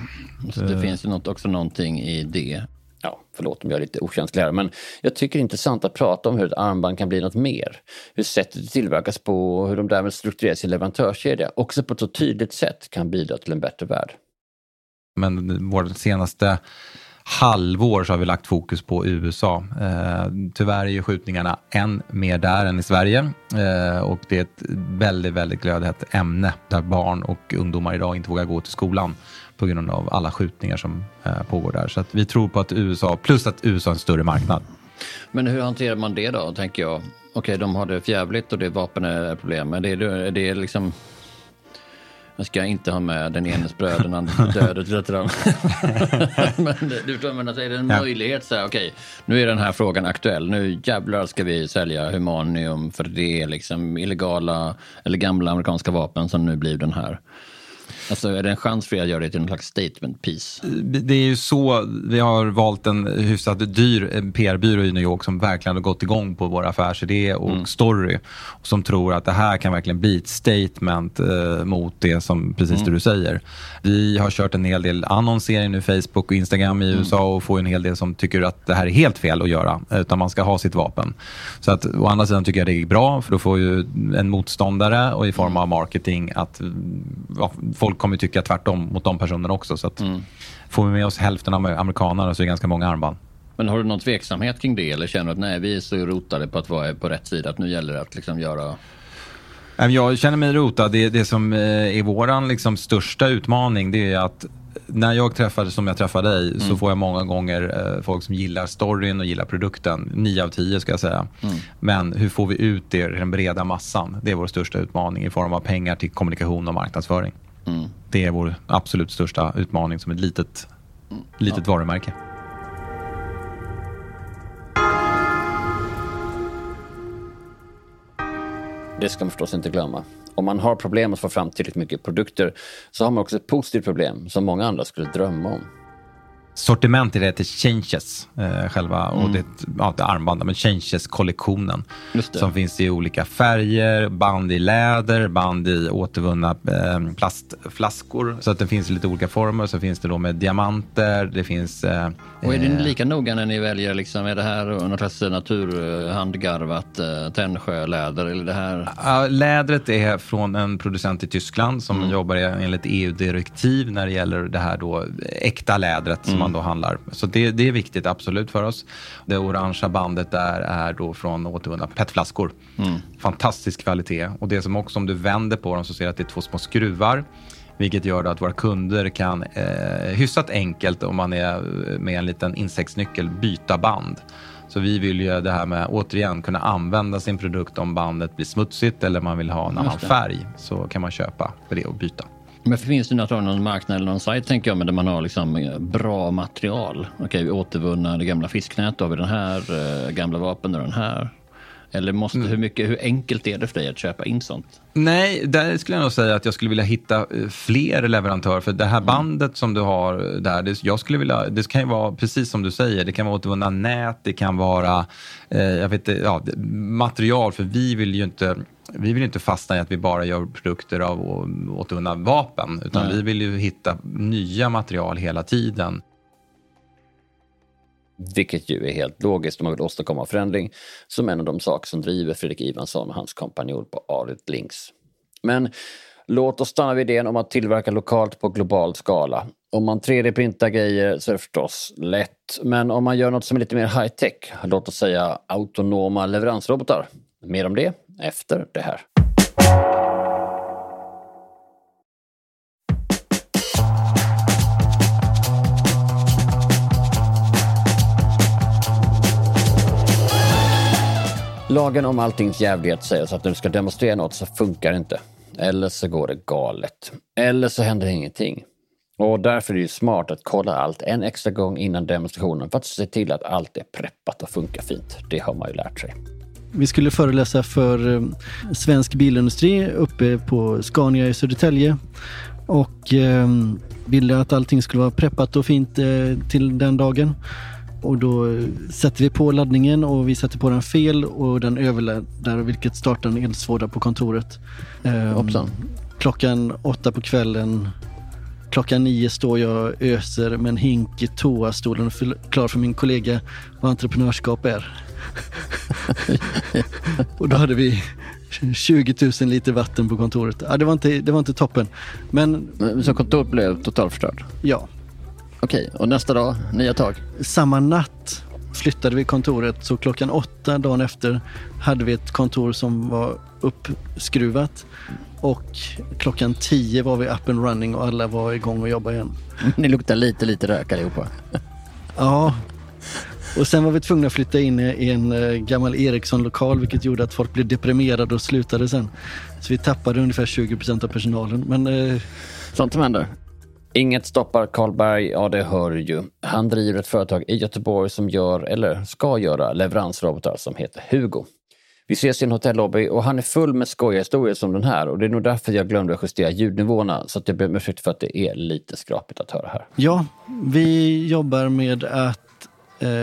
Så 0.54 0.60
det 0.60 0.80
finns 0.80 1.04
ju 1.04 1.08
något, 1.08 1.28
också 1.28 1.48
någonting 1.48 2.00
i 2.00 2.24
det. 2.24 2.62
Ja, 3.02 3.20
förlåt 3.36 3.64
om 3.64 3.70
jag 3.70 3.76
är 3.76 3.80
lite 3.80 3.98
okänslig 4.00 4.42
här, 4.42 4.52
men 4.52 4.70
jag 5.00 5.16
tycker 5.16 5.38
det 5.38 5.40
är 5.40 5.42
intressant 5.42 5.84
att 5.84 5.94
prata 5.94 6.28
om 6.28 6.38
hur 6.38 6.46
ett 6.46 6.52
armband 6.58 6.98
kan 6.98 7.08
bli 7.08 7.20
något 7.20 7.34
mer. 7.34 7.76
Hur 8.14 8.22
sättet 8.24 8.62
det 8.62 8.68
tillverkas 8.68 9.18
på 9.18 9.58
och 9.58 9.68
hur 9.68 9.76
de 9.76 9.88
därmed 9.88 10.14
strukturerar 10.14 10.54
sin 10.54 10.70
leverantörskedja 10.70 11.50
också 11.56 11.82
på 11.82 11.94
ett 11.94 12.00
så 12.00 12.06
tydligt 12.06 12.52
sätt 12.52 12.90
kan 12.90 13.10
bidra 13.10 13.36
till 13.38 13.52
en 13.52 13.60
bättre 13.60 13.86
värld. 13.86 14.12
Men 15.16 15.70
vårt 15.70 15.96
senaste 15.96 16.58
halvår 17.26 18.04
så 18.04 18.12
har 18.12 18.18
vi 18.18 18.26
lagt 18.26 18.46
fokus 18.46 18.82
på 18.82 19.06
USA. 19.06 19.64
Eh, 19.80 20.32
tyvärr 20.54 20.84
är 20.84 20.90
ju 20.90 21.02
skjutningarna 21.02 21.58
än 21.70 22.02
mer 22.08 22.38
där 22.38 22.66
än 22.66 22.78
i 22.78 22.82
Sverige. 22.82 23.30
Eh, 23.54 23.98
och 23.98 24.18
det 24.28 24.38
är 24.38 24.42
ett 24.42 24.62
väldigt, 24.88 25.32
väldigt 25.32 25.60
glödhett 25.62 26.14
ämne 26.14 26.52
där 26.68 26.82
barn 26.82 27.22
och 27.22 27.54
ungdomar 27.54 27.94
idag 27.94 28.16
inte 28.16 28.30
vågar 28.30 28.44
gå 28.44 28.60
till 28.60 28.72
skolan 28.72 29.16
på 29.56 29.66
grund 29.66 29.90
av 29.90 30.14
alla 30.14 30.30
skjutningar 30.30 30.76
som 30.76 31.04
eh, 31.22 31.42
pågår 31.42 31.72
där. 31.72 31.88
Så 31.88 32.00
att 32.00 32.14
vi 32.14 32.24
tror 32.24 32.48
på 32.48 32.60
att 32.60 32.72
USA, 32.72 33.16
plus 33.16 33.46
att 33.46 33.58
USA 33.62 33.90
är 33.90 33.94
en 33.94 33.98
större 33.98 34.22
marknad. 34.22 34.62
Men 35.32 35.46
hur 35.46 35.60
hanterar 35.60 35.96
man 35.96 36.14
det 36.14 36.30
då, 36.30 36.52
tänker 36.52 36.82
jag? 36.82 37.02
Okej, 37.34 37.58
de 37.58 37.74
har 37.74 37.86
det 37.86 38.08
jävligt 38.08 38.52
och 38.52 38.58
det 38.58 38.66
är 38.66 38.70
vapen 38.70 39.04
är 39.04 39.34
problem. 39.34 39.68
Men 39.68 39.82
det 39.82 39.90
är, 39.90 40.30
det 40.30 40.48
är 40.48 40.54
liksom... 40.54 40.92
Jag 42.36 42.46
ska 42.46 42.64
inte 42.64 42.90
ha 42.90 43.00
med 43.00 43.32
den 43.32 43.46
enes 43.46 43.76
bröd, 43.78 44.02
den 44.02 44.14
andres 44.14 44.54
död 44.54 44.78
och 44.78 44.84
döttran. 44.84 45.28
Men 46.56 46.74
du 47.06 47.12
förstår, 47.12 47.32
men 47.32 47.48
alltså, 47.48 47.62
är 47.62 47.68
det 47.68 47.76
en 47.76 47.90
Ja. 47.90 48.00
möjlighet 48.00 48.44
så 48.44 48.54
här, 48.54 48.64
okej, 48.66 48.92
nu 49.24 49.42
är 49.42 49.46
den 49.46 49.58
här 49.58 49.72
frågan 49.72 50.06
aktuell. 50.06 50.50
Nu 50.50 50.80
jävlar 50.84 51.26
ska 51.26 51.44
vi 51.44 51.68
sälja 51.68 52.10
humanium 52.10 52.90
för 52.90 53.04
det 53.04 53.42
är 53.42 53.46
liksom 53.48 53.98
illegala 53.98 54.74
eller 55.04 55.18
gamla 55.18 55.50
amerikanska 55.50 55.90
vapen 55.90 56.28
som 56.28 56.46
nu 56.46 56.56
blir 56.56 56.76
den 56.78 56.92
här. 56.92 57.20
Alltså 58.10 58.28
är 58.28 58.42
det 58.42 58.50
en 58.50 58.56
chans 58.56 58.86
för 58.86 58.96
er 58.96 59.02
att 59.02 59.08
göra 59.08 59.20
det 59.20 59.30
till 59.30 59.40
någon 59.40 59.48
slags 59.48 59.66
statement 59.66 60.22
piece? 60.22 60.66
Det 60.82 61.14
är 61.14 61.24
ju 61.24 61.36
så, 61.36 61.88
vi 62.04 62.18
har 62.20 62.46
valt 62.46 62.86
en 62.86 63.06
hyfsat 63.06 63.74
dyr 63.74 64.10
eh, 64.12 64.22
PR-byrå 64.22 64.82
i 64.82 64.92
New 64.92 65.02
York 65.02 65.24
som 65.24 65.38
verkligen 65.38 65.76
har 65.76 65.82
gått 65.82 66.02
igång 66.02 66.34
på 66.34 66.46
vår 66.46 66.66
affärsidé 66.66 67.34
och 67.34 67.50
mm. 67.50 67.66
story. 67.66 68.18
Som 68.62 68.82
tror 68.82 69.14
att 69.14 69.24
det 69.24 69.32
här 69.32 69.56
kan 69.56 69.72
verkligen 69.72 70.00
bli 70.00 70.16
ett 70.16 70.28
statement 70.28 71.20
eh, 71.20 71.64
mot 71.64 71.94
det 71.98 72.20
som 72.20 72.54
precis 72.54 72.76
mm. 72.76 72.84
det 72.84 72.90
du 72.90 73.00
säger. 73.00 73.40
Vi 73.82 74.18
har 74.18 74.30
kört 74.30 74.54
en 74.54 74.64
hel 74.64 74.82
del 74.82 75.04
annonsering 75.04 75.72
nu, 75.72 75.80
Facebook 75.80 76.30
och 76.30 76.32
Instagram 76.32 76.82
i 76.82 76.88
mm. 76.88 76.98
USA 76.98 77.34
och 77.34 77.42
får 77.42 77.58
en 77.58 77.66
hel 77.66 77.82
del 77.82 77.96
som 77.96 78.14
tycker 78.14 78.42
att 78.42 78.66
det 78.66 78.74
här 78.74 78.86
är 78.86 78.90
helt 78.90 79.18
fel 79.18 79.42
att 79.42 79.48
göra, 79.48 79.80
utan 79.90 80.18
man 80.18 80.30
ska 80.30 80.42
ha 80.42 80.58
sitt 80.58 80.74
vapen. 80.74 81.14
Så 81.60 81.72
att 81.72 81.86
å 81.86 82.06
andra 82.06 82.26
sidan 82.26 82.44
tycker 82.44 82.60
jag 82.60 82.66
det 82.66 82.82
är 82.82 82.86
bra, 82.86 83.22
för 83.22 83.32
då 83.32 83.38
får 83.38 83.58
ju 83.58 83.80
en 84.16 84.30
motståndare 84.30 85.14
och 85.14 85.28
i 85.28 85.32
form 85.32 85.56
av 85.56 85.68
marketing 85.68 86.32
att 86.34 86.60
ja, 87.38 87.52
folk 87.76 87.93
kommer 87.94 88.16
tycka 88.16 88.42
tvärtom 88.42 88.88
mot 88.92 89.04
de 89.04 89.18
personerna 89.18 89.54
också. 89.54 89.76
Så 89.76 89.90
mm. 90.00 90.22
får 90.68 90.86
vi 90.86 90.92
med 90.92 91.06
oss 91.06 91.18
hälften 91.18 91.54
av 91.54 91.66
amerikanerna 91.66 92.34
så 92.34 92.42
är 92.42 92.44
det 92.44 92.48
ganska 92.48 92.66
många 92.66 92.88
armband. 92.88 93.16
Men 93.56 93.68
har 93.68 93.78
du 93.78 93.84
någon 93.84 94.00
tveksamhet 94.00 94.60
kring 94.60 94.74
det 94.74 94.90
eller 94.90 95.06
känner 95.06 95.24
du 95.24 95.30
att 95.30 95.38
nej, 95.38 95.60
vi 95.60 95.76
är 95.76 95.80
så 95.80 95.96
rotade 95.96 96.48
på 96.48 96.58
att 96.58 96.70
vara 96.70 96.94
på 96.94 97.08
rätt 97.08 97.26
sida 97.26 97.50
att 97.50 97.58
nu 97.58 97.70
gäller 97.70 97.94
det 97.94 98.00
att 98.00 98.14
liksom 98.14 98.40
göra 98.40 98.74
jag 99.76 100.18
känner 100.18 100.36
mig 100.36 100.52
rotad. 100.52 100.92
Det, 100.92 101.08
det 101.08 101.24
som 101.24 101.52
eh, 101.52 101.98
är 101.98 102.02
vår 102.02 102.48
liksom 102.48 102.76
största 102.76 103.28
utmaning 103.28 103.90
det 103.90 104.12
är 104.12 104.18
att 104.18 104.46
när 104.86 105.12
jag 105.12 105.34
träffar, 105.34 105.64
som 105.64 105.86
jag 105.86 105.96
träffar 105.96 106.22
dig, 106.22 106.48
mm. 106.48 106.60
så 106.60 106.76
får 106.76 106.90
jag 106.90 106.98
många 106.98 107.24
gånger 107.24 107.94
eh, 107.96 108.02
folk 108.02 108.22
som 108.22 108.34
gillar 108.34 108.66
storyn 108.66 109.20
och 109.20 109.26
gillar 109.26 109.44
produkten. 109.44 110.12
Nio 110.14 110.44
av 110.44 110.48
tio 110.48 110.80
ska 110.80 110.92
jag 110.92 111.00
säga. 111.00 111.26
Mm. 111.42 111.56
Men 111.80 112.12
hur 112.12 112.28
får 112.28 112.46
vi 112.46 112.62
ut 112.62 112.84
det 112.88 112.98
i 112.98 113.18
den 113.18 113.30
breda 113.30 113.64
massan? 113.64 114.16
Det 114.22 114.30
är 114.30 114.34
vår 114.34 114.46
största 114.46 114.78
utmaning 114.78 115.24
i 115.24 115.30
form 115.30 115.52
av 115.52 115.60
pengar 115.60 115.96
till 115.96 116.10
kommunikation 116.10 116.68
och 116.68 116.74
marknadsföring. 116.74 117.32
Mm. 117.66 117.88
Det 118.10 118.24
är 118.24 118.30
vår 118.30 118.54
absolut 118.66 119.10
största 119.10 119.52
utmaning 119.56 119.98
som 119.98 120.12
ett 120.12 120.20
litet, 120.20 120.68
litet 121.38 121.66
ja. 121.66 121.72
varumärke. 121.72 122.12
Det 129.00 129.08
ska 129.08 129.24
man 129.24 129.30
förstås 129.30 129.54
inte 129.54 129.70
glömma. 129.70 130.04
Om 130.34 130.44
man 130.44 130.58
har 130.58 130.76
problem 130.76 131.12
att 131.12 131.20
få 131.20 131.28
fram 131.28 131.50
tillräckligt 131.50 131.74
mycket 131.74 132.02
produkter 132.02 132.54
så 132.90 133.04
har 133.04 133.10
man 133.10 133.22
också 133.22 133.36
ett 133.36 133.46
positivt 133.46 133.84
problem 133.84 134.28
som 134.28 134.44
många 134.44 134.66
andra 134.66 134.84
skulle 134.84 135.10
drömma 135.10 135.48
om 135.48 135.60
sortiment 136.54 137.16
i 137.16 137.18
det 137.18 137.26
heter 137.26 137.44
Changes, 137.44 138.28
eh, 138.38 138.68
själva, 138.68 139.08
mm. 139.08 139.24
och 139.24 139.30
det, 139.30 139.44
ja, 139.78 139.94
det 139.96 140.04
armband, 140.04 140.44
men 140.44 140.54
Changes-kollektionen. 140.54 141.84
Som 142.32 142.52
finns 142.52 142.80
i 142.80 142.90
olika 142.90 143.24
färger, 143.24 144.08
band 144.08 144.52
i 144.52 144.58
läder, 144.58 145.28
band 145.28 145.68
i 145.68 145.88
återvunna 145.88 146.50
eh, 146.50 147.14
plastflaskor. 147.16 148.36
Så 148.40 148.50
att 148.50 148.58
det 148.58 148.66
finns 148.66 148.90
lite 148.90 149.06
olika 149.06 149.28
former. 149.28 149.66
Så 149.66 149.80
finns 149.80 149.98
det 149.98 150.08
då 150.08 150.18
med 150.18 150.34
diamanter, 150.34 151.26
det 151.26 151.44
finns... 151.44 151.84
Eh, 151.84 152.10
och 152.42 152.54
är 152.54 152.58
det 152.58 152.82
lika 152.82 153.04
noga 153.04 153.34
när 153.34 153.46
ni 153.46 153.58
väljer, 153.58 153.94
liksom, 153.94 154.26
är 154.26 154.34
det 154.34 154.42
här 154.42 154.64
något 154.66 154.98
slags 154.98 155.20
naturhandgarvat 155.20 156.98
eh, 156.98 157.32
Tännsjöläder? 157.32 158.26
Eller 158.26 158.44
det 158.44 158.52
här? 158.52 158.88
Ja, 159.04 159.26
lädret 159.30 159.88
är 159.88 160.18
från 160.18 160.54
en 160.54 160.78
producent 160.78 161.22
i 161.22 161.26
Tyskland 161.26 161.82
som 161.82 161.96
mm. 161.96 162.10
jobbar 162.10 162.36
enligt 162.36 162.82
EU-direktiv 162.84 163.92
när 163.92 164.06
det 164.06 164.12
gäller 164.12 164.42
det 164.42 164.58
här 164.58 164.76
då 164.76 165.04
äkta 165.40 165.78
lädret 165.78 166.28
mm 166.28 166.43
man 166.44 166.52
då 166.52 166.60
handlar. 166.60 166.98
Så 167.12 167.26
det, 167.26 167.50
det 167.50 167.68
är 167.68 167.72
viktigt 167.72 168.06
absolut 168.06 168.50
för 168.50 168.62
oss. 168.62 168.84
Det 169.26 169.36
orangea 169.36 169.88
bandet 169.88 170.30
där 170.30 170.60
är 170.60 170.92
då 170.92 171.14
från 171.14 171.46
återvunna 171.46 171.86
petflaskor. 171.86 172.52
Mm. 172.78 173.00
Fantastisk 173.18 173.82
kvalitet. 173.82 174.28
Och 174.40 174.48
det 174.48 174.62
som 174.62 174.76
också 174.76 174.98
om 174.98 175.06
du 175.06 175.14
vänder 175.14 175.56
på 175.56 175.74
dem 175.74 175.84
så 175.84 175.94
ser 175.94 176.04
du 176.04 176.10
att 176.10 176.16
det 176.16 176.22
är 176.22 176.28
två 176.28 176.40
små 176.40 176.58
skruvar. 176.58 177.24
Vilket 177.78 178.04
gör 178.04 178.24
att 178.24 178.40
våra 178.40 178.52
kunder 178.52 179.08
kan 179.08 179.42
eh, 179.42 180.14
hyfsat 180.14 180.50
enkelt 180.50 181.02
om 181.02 181.16
man 181.16 181.32
är 181.32 181.60
med 181.98 182.18
en 182.18 182.26
liten 182.26 182.54
insektsnyckel 182.54 183.30
byta 183.30 183.78
band. 183.78 184.16
Så 184.68 184.80
vi 184.80 184.98
vill 184.98 185.20
ju 185.20 185.40
det 185.40 185.50
här 185.50 185.66
med 185.66 185.86
återigen 185.86 186.42
kunna 186.42 186.58
använda 186.58 187.20
sin 187.20 187.38
produkt 187.38 187.78
om 187.78 187.94
bandet 187.94 188.36
blir 188.36 188.46
smutsigt 188.46 189.04
eller 189.04 189.20
man 189.20 189.38
vill 189.38 189.50
ha 189.50 189.70
en 189.70 189.78
annan 189.78 189.98
färg. 189.98 190.46
Så 190.56 190.76
kan 190.76 191.02
man 191.02 191.10
köpa 191.10 191.52
för 191.68 191.76
det 191.76 191.84
och 191.84 191.94
byta. 191.94 192.24
Men 192.66 192.78
finns 192.78 193.08
det 193.08 193.14
någon 193.14 193.62
marknad 193.62 193.96
eller 193.96 194.06
någon 194.06 194.20
sajt 194.20 194.46
tänker 194.46 194.70
jag, 194.70 194.78
men 194.78 194.86
där 194.86 194.94
man 194.94 195.06
har 195.06 195.22
liksom 195.22 195.56
eh, 195.56 195.78
bra 195.78 196.30
material? 196.30 197.06
Okej, 197.14 197.24
okay, 197.24 197.44
vi 197.44 197.50
återvunna 197.50 198.18
det 198.18 198.24
gamla 198.24 198.48
fisknät, 198.48 198.98
då 198.98 199.04
har 199.04 199.10
vi 199.10 199.16
den 199.16 199.28
här, 199.28 199.58
eh, 199.58 200.10
gamla 200.10 200.38
vapen 200.38 200.74
och 200.74 200.80
den 200.80 200.92
här. 200.92 201.28
Eller 201.94 202.12
måste, 202.12 202.38
mm. 202.38 202.50
hur, 202.50 202.56
mycket, 202.56 202.88
hur 202.88 202.98
enkelt 203.00 203.46
är 203.46 203.58
det 203.58 203.66
för 203.66 203.80
dig 203.80 203.88
att 203.88 203.98
köpa 203.98 204.24
in 204.24 204.40
sånt? 204.40 204.66
Nej, 204.92 205.46
där 205.46 205.76
skulle 205.76 205.96
jag 205.96 206.02
nog 206.02 206.12
säga 206.12 206.34
att 206.34 206.44
jag 206.44 206.54
skulle 206.54 206.68
vilja 206.68 206.84
hitta 206.84 207.16
eh, 207.16 207.48
fler 207.50 208.08
leverantörer. 208.08 208.60
För 208.60 208.72
det 208.72 208.84
här 208.84 208.96
mm. 208.96 209.06
bandet 209.06 209.56
som 209.56 209.74
du 209.74 209.80
har 209.80 210.40
där, 210.40 210.62
det, 210.62 210.84
jag 210.84 211.00
skulle 211.00 211.18
vilja, 211.18 211.48
det 211.48 211.68
kan 211.68 211.80
ju 211.80 211.86
vara 211.86 212.12
precis 212.12 212.50
som 212.50 212.62
du 212.62 212.70
säger, 212.70 213.04
det 213.04 213.12
kan 213.12 213.26
vara 213.26 213.36
återvunna 213.36 213.70
nät, 213.70 214.18
det 214.22 214.32
kan 214.32 214.56
vara 214.56 215.06
eh, 215.48 215.62
jag 215.62 215.88
vet, 215.88 216.08
ja, 216.08 216.42
material. 216.74 217.52
För 217.52 217.64
vi 217.64 217.94
vill 217.94 218.14
ju 218.14 218.24
inte 218.24 218.56
vi 218.98 219.12
vill 219.12 219.22
inte 219.22 219.38
fastna 219.38 219.76
i 219.76 219.78
att 219.78 219.90
vi 219.90 219.96
bara 219.96 220.24
gör 220.24 220.46
produkter 220.46 221.00
av 221.00 221.20
återvunna 221.78 222.14
vapen, 222.14 222.82
utan 222.84 223.06
Nej. 223.06 223.16
vi 223.16 223.22
vill 223.22 223.42
ju 223.42 223.58
hitta 223.58 223.98
nya 224.04 224.68
material 224.68 225.16
hela 225.16 225.42
tiden. 225.42 226.02
Vilket 228.36 228.68
ju 228.68 228.86
är 228.86 228.92
helt 228.92 229.22
logiskt 229.22 229.60
om 229.60 229.64
man 229.64 229.72
vill 229.72 229.80
åstadkomma 229.80 230.26
förändring 230.26 230.70
som 231.06 231.28
en 231.28 231.40
av 231.40 231.46
de 231.46 231.60
saker 231.60 231.88
som 231.88 232.00
driver 232.00 232.34
Fredrik 232.34 232.60
Ivansson 232.60 233.08
och 233.08 233.14
hans 233.14 233.32
kompanjon 233.32 233.84
på 233.84 234.04
Arit 234.08 234.48
Links. 234.48 234.88
Men 235.42 235.70
låt 236.26 236.60
oss 236.60 236.68
stanna 236.68 236.94
vid 236.94 237.10
idén 237.10 237.26
om 237.26 237.36
att 237.36 237.50
tillverka 237.50 237.90
lokalt 237.90 238.40
på 238.40 238.48
global 238.48 238.94
skala. 238.94 239.46
Om 239.72 239.84
man 239.84 240.00
3D-printar 240.00 240.68
grejer 240.68 241.18
så 241.18 241.30
är 241.30 241.32
det 241.32 241.38
förstås 241.38 241.94
lätt. 241.96 242.60
Men 242.62 242.90
om 242.90 243.04
man 243.04 243.18
gör 243.18 243.30
något 243.30 243.44
som 243.44 243.56
är 243.56 243.60
lite 243.60 243.76
mer 243.76 243.86
high-tech, 243.86 244.52
låt 244.64 244.88
oss 244.88 244.96
säga 244.96 245.38
autonoma 245.46 246.26
leveransrobotar. 246.26 247.08
Mer 247.46 247.66
om 247.66 247.74
det 247.74 247.92
efter 248.20 248.66
det 248.72 248.80
här. 248.80 249.00
Lagen 261.68 262.04
om 262.04 262.18
alltings 262.18 262.60
jävlighet 262.60 263.04
säger 263.04 263.26
så 263.26 263.36
att 263.36 263.44
när 263.44 263.50
du 263.50 263.54
ska 263.54 263.68
demonstrera 263.68 264.14
något 264.14 264.34
så 264.34 264.46
funkar 264.46 264.92
det 264.92 264.98
inte. 264.98 265.20
Eller 265.58 265.88
så 265.88 266.08
går 266.08 266.26
det 266.26 266.46
galet. 266.46 267.12
Eller 267.36 267.68
så 267.68 267.82
händer 267.82 268.06
ingenting. 268.06 268.64
Och 269.18 269.40
därför 269.40 269.74
är 269.74 269.78
det 269.78 269.88
smart 269.88 270.30
att 270.30 270.40
kolla 270.42 270.74
allt 270.74 271.02
en 271.02 271.22
extra 271.22 271.50
gång 271.50 271.78
innan 271.78 272.06
demonstrationen 272.06 272.70
för 272.70 272.78
att 272.78 272.84
se 272.84 273.06
till 273.06 273.32
att 273.32 273.42
allt 273.42 273.76
är 273.76 273.84
preppat 273.92 274.42
och 274.42 274.50
funkar 274.50 274.82
fint. 274.82 275.18
Det 275.30 275.38
har 275.38 275.54
man 275.54 275.68
ju 275.68 275.74
lärt 275.74 276.00
sig. 276.00 276.14
Vi 276.76 276.86
skulle 276.86 277.10
föreläsa 277.10 277.62
för 277.62 278.14
eh, 278.14 278.22
svensk 278.72 279.14
bilindustri 279.14 279.90
uppe 279.90 280.38
på 280.38 280.82
Scania 280.82 281.28
i 281.28 281.34
Södertälje 281.34 281.96
och 282.66 283.14
eh, 283.14 283.48
ville 284.04 284.38
att 284.38 284.52
allting 284.52 284.82
skulle 284.82 285.00
vara 285.00 285.10
preppat 285.10 285.56
och 285.56 285.66
fint 285.66 285.98
eh, 285.98 286.06
till 286.48 286.78
den 286.78 286.96
dagen. 286.96 287.34
Och 288.02 288.18
då 288.18 288.46
sätter 288.90 289.24
vi 289.24 289.30
på 289.30 289.52
laddningen 289.52 290.04
och 290.04 290.28
vi 290.28 290.34
sätter 290.34 290.58
på 290.58 290.70
den 290.70 290.82
fel 290.82 291.24
och 291.24 291.60
den 291.60 291.78
överladdar 291.78 292.56
vilket 292.56 292.96
startar 292.96 293.30
en 293.30 293.44
eldsvåda 293.44 293.88
på 293.88 294.00
kontoret. 294.00 294.58
Hoppsan. 295.34 295.70
Klockan 296.18 296.72
åtta 296.82 297.12
på 297.12 297.20
kvällen 297.20 297.88
Klockan 298.74 299.04
nio 299.04 299.30
står 299.30 299.58
jag 299.58 299.86
och 299.86 300.02
öser 300.02 300.56
med 300.56 300.70
en 300.70 300.76
hink 300.76 301.22
i 301.22 301.26
toastolen 301.26 302.06
och 302.06 302.12
förklarar 302.12 302.68
för 302.68 302.78
min 302.78 302.94
kollega 302.94 303.40
vad 303.80 303.90
entreprenörskap 303.90 304.64
är. 304.64 305.03
och 307.38 307.48
då 307.48 307.56
hade 307.56 307.74
vi 307.74 308.02
20 308.74 309.14
000 309.40 309.50
liter 309.50 309.72
vatten 309.72 310.08
på 310.08 310.16
kontoret. 310.16 310.62
Ja, 310.68 310.76
det, 310.76 310.84
var 310.84 310.92
inte, 310.92 311.20
det 311.20 311.32
var 311.32 311.38
inte 311.38 311.54
toppen. 311.54 311.88
Men... 312.30 312.68
Så 313.02 313.14
kontoret 313.14 313.48
blev 313.48 313.82
totalförstört? 313.82 314.44
Ja. 314.62 314.88
Okej, 315.60 315.90
och 315.94 316.08
nästa 316.08 316.34
dag, 316.34 316.54
nya 316.72 316.94
tag? 316.94 317.22
Samma 317.40 317.80
natt 317.80 318.44
flyttade 318.74 319.16
vi 319.16 319.24
kontoret 319.24 319.84
så 319.84 319.96
klockan 319.96 320.30
åtta 320.30 320.78
dagen 320.78 321.00
efter 321.00 321.40
hade 321.80 322.04
vi 322.04 322.12
ett 322.12 322.30
kontor 322.30 322.72
som 322.72 323.08
var 323.08 323.38
uppskruvat 323.60 324.86
och 325.40 325.78
klockan 326.18 326.54
tio 326.54 327.02
var 327.02 327.16
vi 327.16 327.26
up 327.26 327.48
and 327.48 327.64
running 327.64 327.94
och 327.94 328.06
alla 328.06 328.26
var 328.26 328.52
igång 328.52 328.82
och 328.82 328.88
jobbade 328.88 329.16
igen. 329.16 329.30
Ni 329.76 329.88
luktar 329.88 330.16
lite, 330.16 330.46
lite 330.46 330.66
rök 330.66 330.92
allihopa. 330.92 331.26
ja, 332.16 332.54
och 333.58 333.66
sen 333.66 333.84
var 333.84 333.90
vi 333.90 334.00
tvungna 334.00 334.26
att 334.26 334.32
flytta 334.32 334.60
in 334.60 334.80
i 334.80 335.10
en 335.10 335.32
eh, 335.32 335.52
gammal 335.52 335.94
Ericsson-lokal 335.94 336.80
vilket 336.80 337.04
gjorde 337.04 337.24
att 337.24 337.34
folk 337.34 337.52
blev 337.52 337.68
deprimerade 337.68 338.34
och 338.34 338.42
slutade 338.42 338.88
sen. 338.88 339.08
Så 339.60 339.72
vi 339.72 339.78
tappade 339.78 340.20
ungefär 340.20 340.46
20 340.46 340.76
procent 340.76 341.04
av 341.04 341.08
personalen. 341.08 341.64
Men, 341.68 341.86
eh... 341.86 342.20
Sånt 342.72 342.92
som 342.92 343.02
händer. 343.02 343.26
Inget 343.92 344.26
stoppar 344.26 344.66
Karlberg, 344.66 345.28
ja 345.28 345.48
det 345.48 345.62
hör 345.62 345.90
du 345.90 346.00
ju. 346.00 346.22
Han 346.42 346.68
driver 346.68 347.00
ett 347.00 347.06
företag 347.06 347.44
i 347.48 347.56
Göteborg 347.56 348.10
som 348.10 348.28
gör, 348.28 348.60
eller 348.60 349.04
ska 349.04 349.38
göra, 349.38 349.72
leveransrobotar 349.72 350.56
som 350.56 350.76
heter 350.76 351.02
Hugo. 351.10 351.44
Vi 352.06 352.14
ses 352.14 352.42
i 352.42 352.44
en 352.44 352.52
hotellobby 352.52 353.08
och 353.08 353.24
han 353.24 353.38
är 353.38 353.42
full 353.42 353.74
med 353.74 353.88
skojiga 353.88 354.20
historier 354.20 354.54
som 354.54 354.72
den 354.72 354.84
här 354.84 355.08
och 355.08 355.18
det 355.18 355.24
är 355.24 355.28
nog 355.28 355.42
därför 355.42 355.72
jag 355.72 355.88
glömde 355.88 356.18
justera 356.22 356.50
ljudnivåerna 356.50 357.24
så 357.26 357.38
att 357.38 357.48
jag 357.48 357.56
ber 357.56 357.66
om 357.66 357.76
ursäkt 357.76 358.00
för 358.00 358.10
att 358.10 358.20
det 358.20 358.38
är 358.38 358.54
lite 358.54 358.96
skrapigt 358.96 359.40
att 359.40 359.50
höra 359.50 359.68
här. 359.68 359.86
Ja, 359.96 360.26
vi 360.64 361.26
jobbar 361.26 361.68
med 361.68 362.04
att 362.04 362.40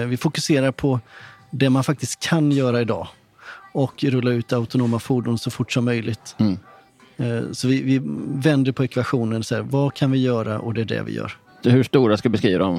vi 0.08 0.18
fokuserar 0.18 0.72
på 0.72 1.00
det 1.52 1.70
man 1.70 1.84
faktiskt 1.84 2.20
kan 2.20 2.52
göra 2.52 2.82
idag 2.82 3.08
och 3.74 4.04
rulla 4.04 4.32
ut 4.32 4.54
autonoma 4.54 5.00
fordon 5.00 5.38
så 5.38 5.52
fort 5.52 5.72
som 5.72 5.86
möjligt. 5.86 6.36
Mm. 6.40 6.58
Eh, 7.18 7.52
så 7.52 7.68
vi, 7.68 7.82
vi 7.82 8.02
vänder 8.44 8.72
på 8.72 8.84
ekvationen, 8.84 9.44
så 9.44 9.56
här, 9.56 9.62
vad 9.62 9.94
kan 9.94 10.12
vi 10.12 10.20
göra 10.20 10.60
och 10.60 10.74
det 10.74 10.82
är 10.82 10.86
det 10.86 11.04
vi 11.04 11.14
gör. 11.16 11.38
Hur 11.64 11.84
stora 11.84 12.18
ska 12.18 12.26
jag 12.28 12.32
beskriva 12.32 12.60
dem? 12.66 12.76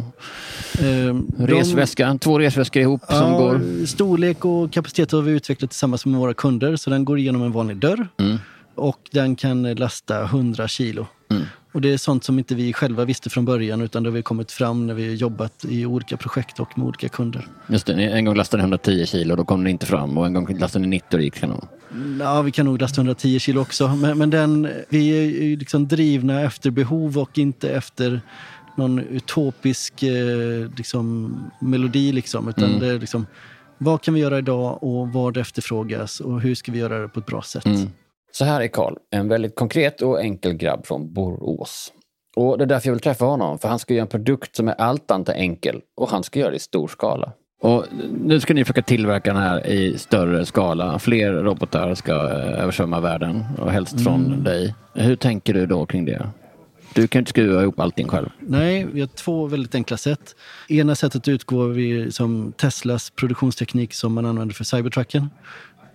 Eh, 0.78 0.84
de- 0.84 1.46
Resväska, 1.46 2.18
två 2.20 2.38
resväskor 2.38 2.82
ihop 2.82 3.00
som 3.08 3.16
Ja, 3.32 3.38
går... 3.38 3.86
Storlek 3.86 4.44
och 4.44 4.72
kapacitet 4.72 5.12
har 5.12 5.22
vi 5.22 5.32
utvecklat 5.32 5.70
tillsammans 5.70 6.06
med 6.06 6.20
våra 6.20 6.34
kunder. 6.34 6.76
Så 6.76 6.90
den 6.90 7.04
går 7.04 7.18
igenom 7.18 7.42
en 7.42 7.52
vanlig 7.52 7.76
dörr 7.76 8.08
Mm. 8.18 8.38
och 8.74 8.98
den 9.10 9.36
kan 9.36 9.74
lasta 9.74 10.22
100 10.24 10.68
kilo. 10.68 11.06
Mm. 11.30 11.42
Och 11.72 11.80
det 11.80 11.92
är 11.92 11.96
sånt 11.98 12.24
som 12.24 12.38
inte 12.38 12.54
vi 12.54 12.72
själva 12.72 13.04
visste 13.04 13.30
från 13.30 13.44
början 13.44 13.80
utan 13.80 14.02
det 14.02 14.08
har 14.10 14.14
vi 14.14 14.22
kommit 14.22 14.52
fram 14.52 14.86
när 14.86 14.94
vi 14.94 15.14
jobbat 15.14 15.64
i 15.68 15.86
olika 15.86 16.16
projekt 16.16 16.60
och 16.60 16.78
med 16.78 16.86
olika 16.86 17.08
kunder. 17.08 17.46
Just 17.68 17.86
det, 17.86 17.92
en 17.92 18.24
gång 18.24 18.34
lastade 18.34 18.62
ni 18.62 18.64
110 18.64 19.06
kilo, 19.06 19.36
då 19.36 19.44
kom 19.44 19.60
den 19.64 19.70
inte 19.70 19.86
fram 19.86 20.18
och 20.18 20.26
en 20.26 20.34
gång 20.34 20.58
lastade 20.58 20.82
ni 20.86 20.88
90 20.88 21.06
och 21.12 21.18
det 21.18 21.24
gick 21.24 21.34
kanon. 21.34 21.66
Ja, 22.20 22.42
vi 22.42 22.50
kan 22.50 22.66
nog 22.66 22.80
lasta 22.80 23.00
110 23.00 23.38
kilo 23.38 23.60
också. 23.60 23.88
Men, 23.88 24.18
men 24.18 24.30
den, 24.30 24.68
vi 24.88 25.08
är 25.52 25.56
liksom 25.56 25.88
drivna 25.88 26.40
efter 26.40 26.70
behov 26.70 27.18
och 27.18 27.38
inte 27.38 27.70
efter 27.70 28.20
någon 28.76 28.98
utopisk 28.98 30.02
eh, 30.02 30.68
liksom, 30.76 31.36
melodi. 31.60 32.12
Liksom, 32.12 32.48
utan 32.48 32.64
Mm. 32.64 32.80
det 32.80 32.86
är 32.86 32.98
liksom, 32.98 33.26
vad 33.78 34.02
kan 34.02 34.14
vi 34.14 34.20
göra 34.20 34.38
idag 34.38 34.82
och 34.82 35.08
vad 35.12 35.36
efterfrågas 35.36 36.20
och 36.20 36.40
hur 36.40 36.54
ska 36.54 36.72
vi 36.72 36.78
göra 36.78 36.98
det 36.98 37.08
på 37.08 37.20
ett 37.20 37.26
bra 37.26 37.42
sätt? 37.42 37.66
Mm. 37.66 37.88
Så 38.32 38.44
här 38.44 38.60
är 38.60 38.68
Karl, 38.68 38.94
en 39.10 39.28
väldigt 39.28 39.54
konkret 39.54 40.02
och 40.02 40.22
enkel 40.22 40.52
grabb 40.52 40.86
från 40.86 41.12
Borås. 41.12 41.92
Och 42.36 42.58
det 42.58 42.64
är 42.64 42.66
därför 42.66 42.88
jag 42.88 42.94
vill 42.94 43.02
träffa 43.02 43.24
honom, 43.24 43.58
för 43.58 43.68
han 43.68 43.78
ska 43.78 43.94
göra 43.94 44.02
en 44.02 44.08
produkt 44.08 44.56
som 44.56 44.68
är 44.68 44.74
allt 44.80 45.10
annat 45.10 45.28
enkel 45.28 45.80
och 45.96 46.08
han 46.08 46.22
ska 46.22 46.40
göra 46.40 46.50
det 46.50 46.56
i 46.56 46.60
stor 46.60 46.88
skala. 46.88 47.32
Och 47.62 47.84
nu 48.24 48.40
ska 48.40 48.54
ni 48.54 48.64
försöka 48.64 48.82
tillverka 48.82 49.32
den 49.32 49.42
här 49.42 49.66
i 49.66 49.98
större 49.98 50.46
skala. 50.46 50.98
Fler 50.98 51.32
robotar 51.32 51.94
ska 51.94 52.12
eh, 52.12 52.62
översvämma 52.62 53.00
världen 53.00 53.44
och 53.58 53.70
helst 53.70 54.04
från 54.04 54.44
dig. 54.44 54.74
Hur 54.94 55.16
tänker 55.16 55.54
du 55.54 55.66
då 55.66 55.86
kring 55.86 56.04
det? 56.04 56.26
Du 56.94 57.08
kan 57.08 57.18
ju 57.18 57.20
inte 57.20 57.30
skruva 57.30 57.62
ihop 57.62 57.80
allting 57.80 58.08
själv. 58.08 58.28
Nej, 58.40 58.86
vi 58.92 59.00
har 59.00 59.06
två 59.06 59.46
väldigt 59.46 59.74
enkla 59.74 59.96
sätt. 59.96 60.36
Ena 60.68 60.94
sättet 60.94 61.28
utgår 61.28 61.68
vi 61.68 62.12
som 62.12 62.52
Teslas 62.56 63.10
produktionsteknik 63.10 63.94
som 63.94 64.12
man 64.14 64.26
använder 64.26 64.54
för 64.54 64.64
Cybertrucken. 64.64 65.30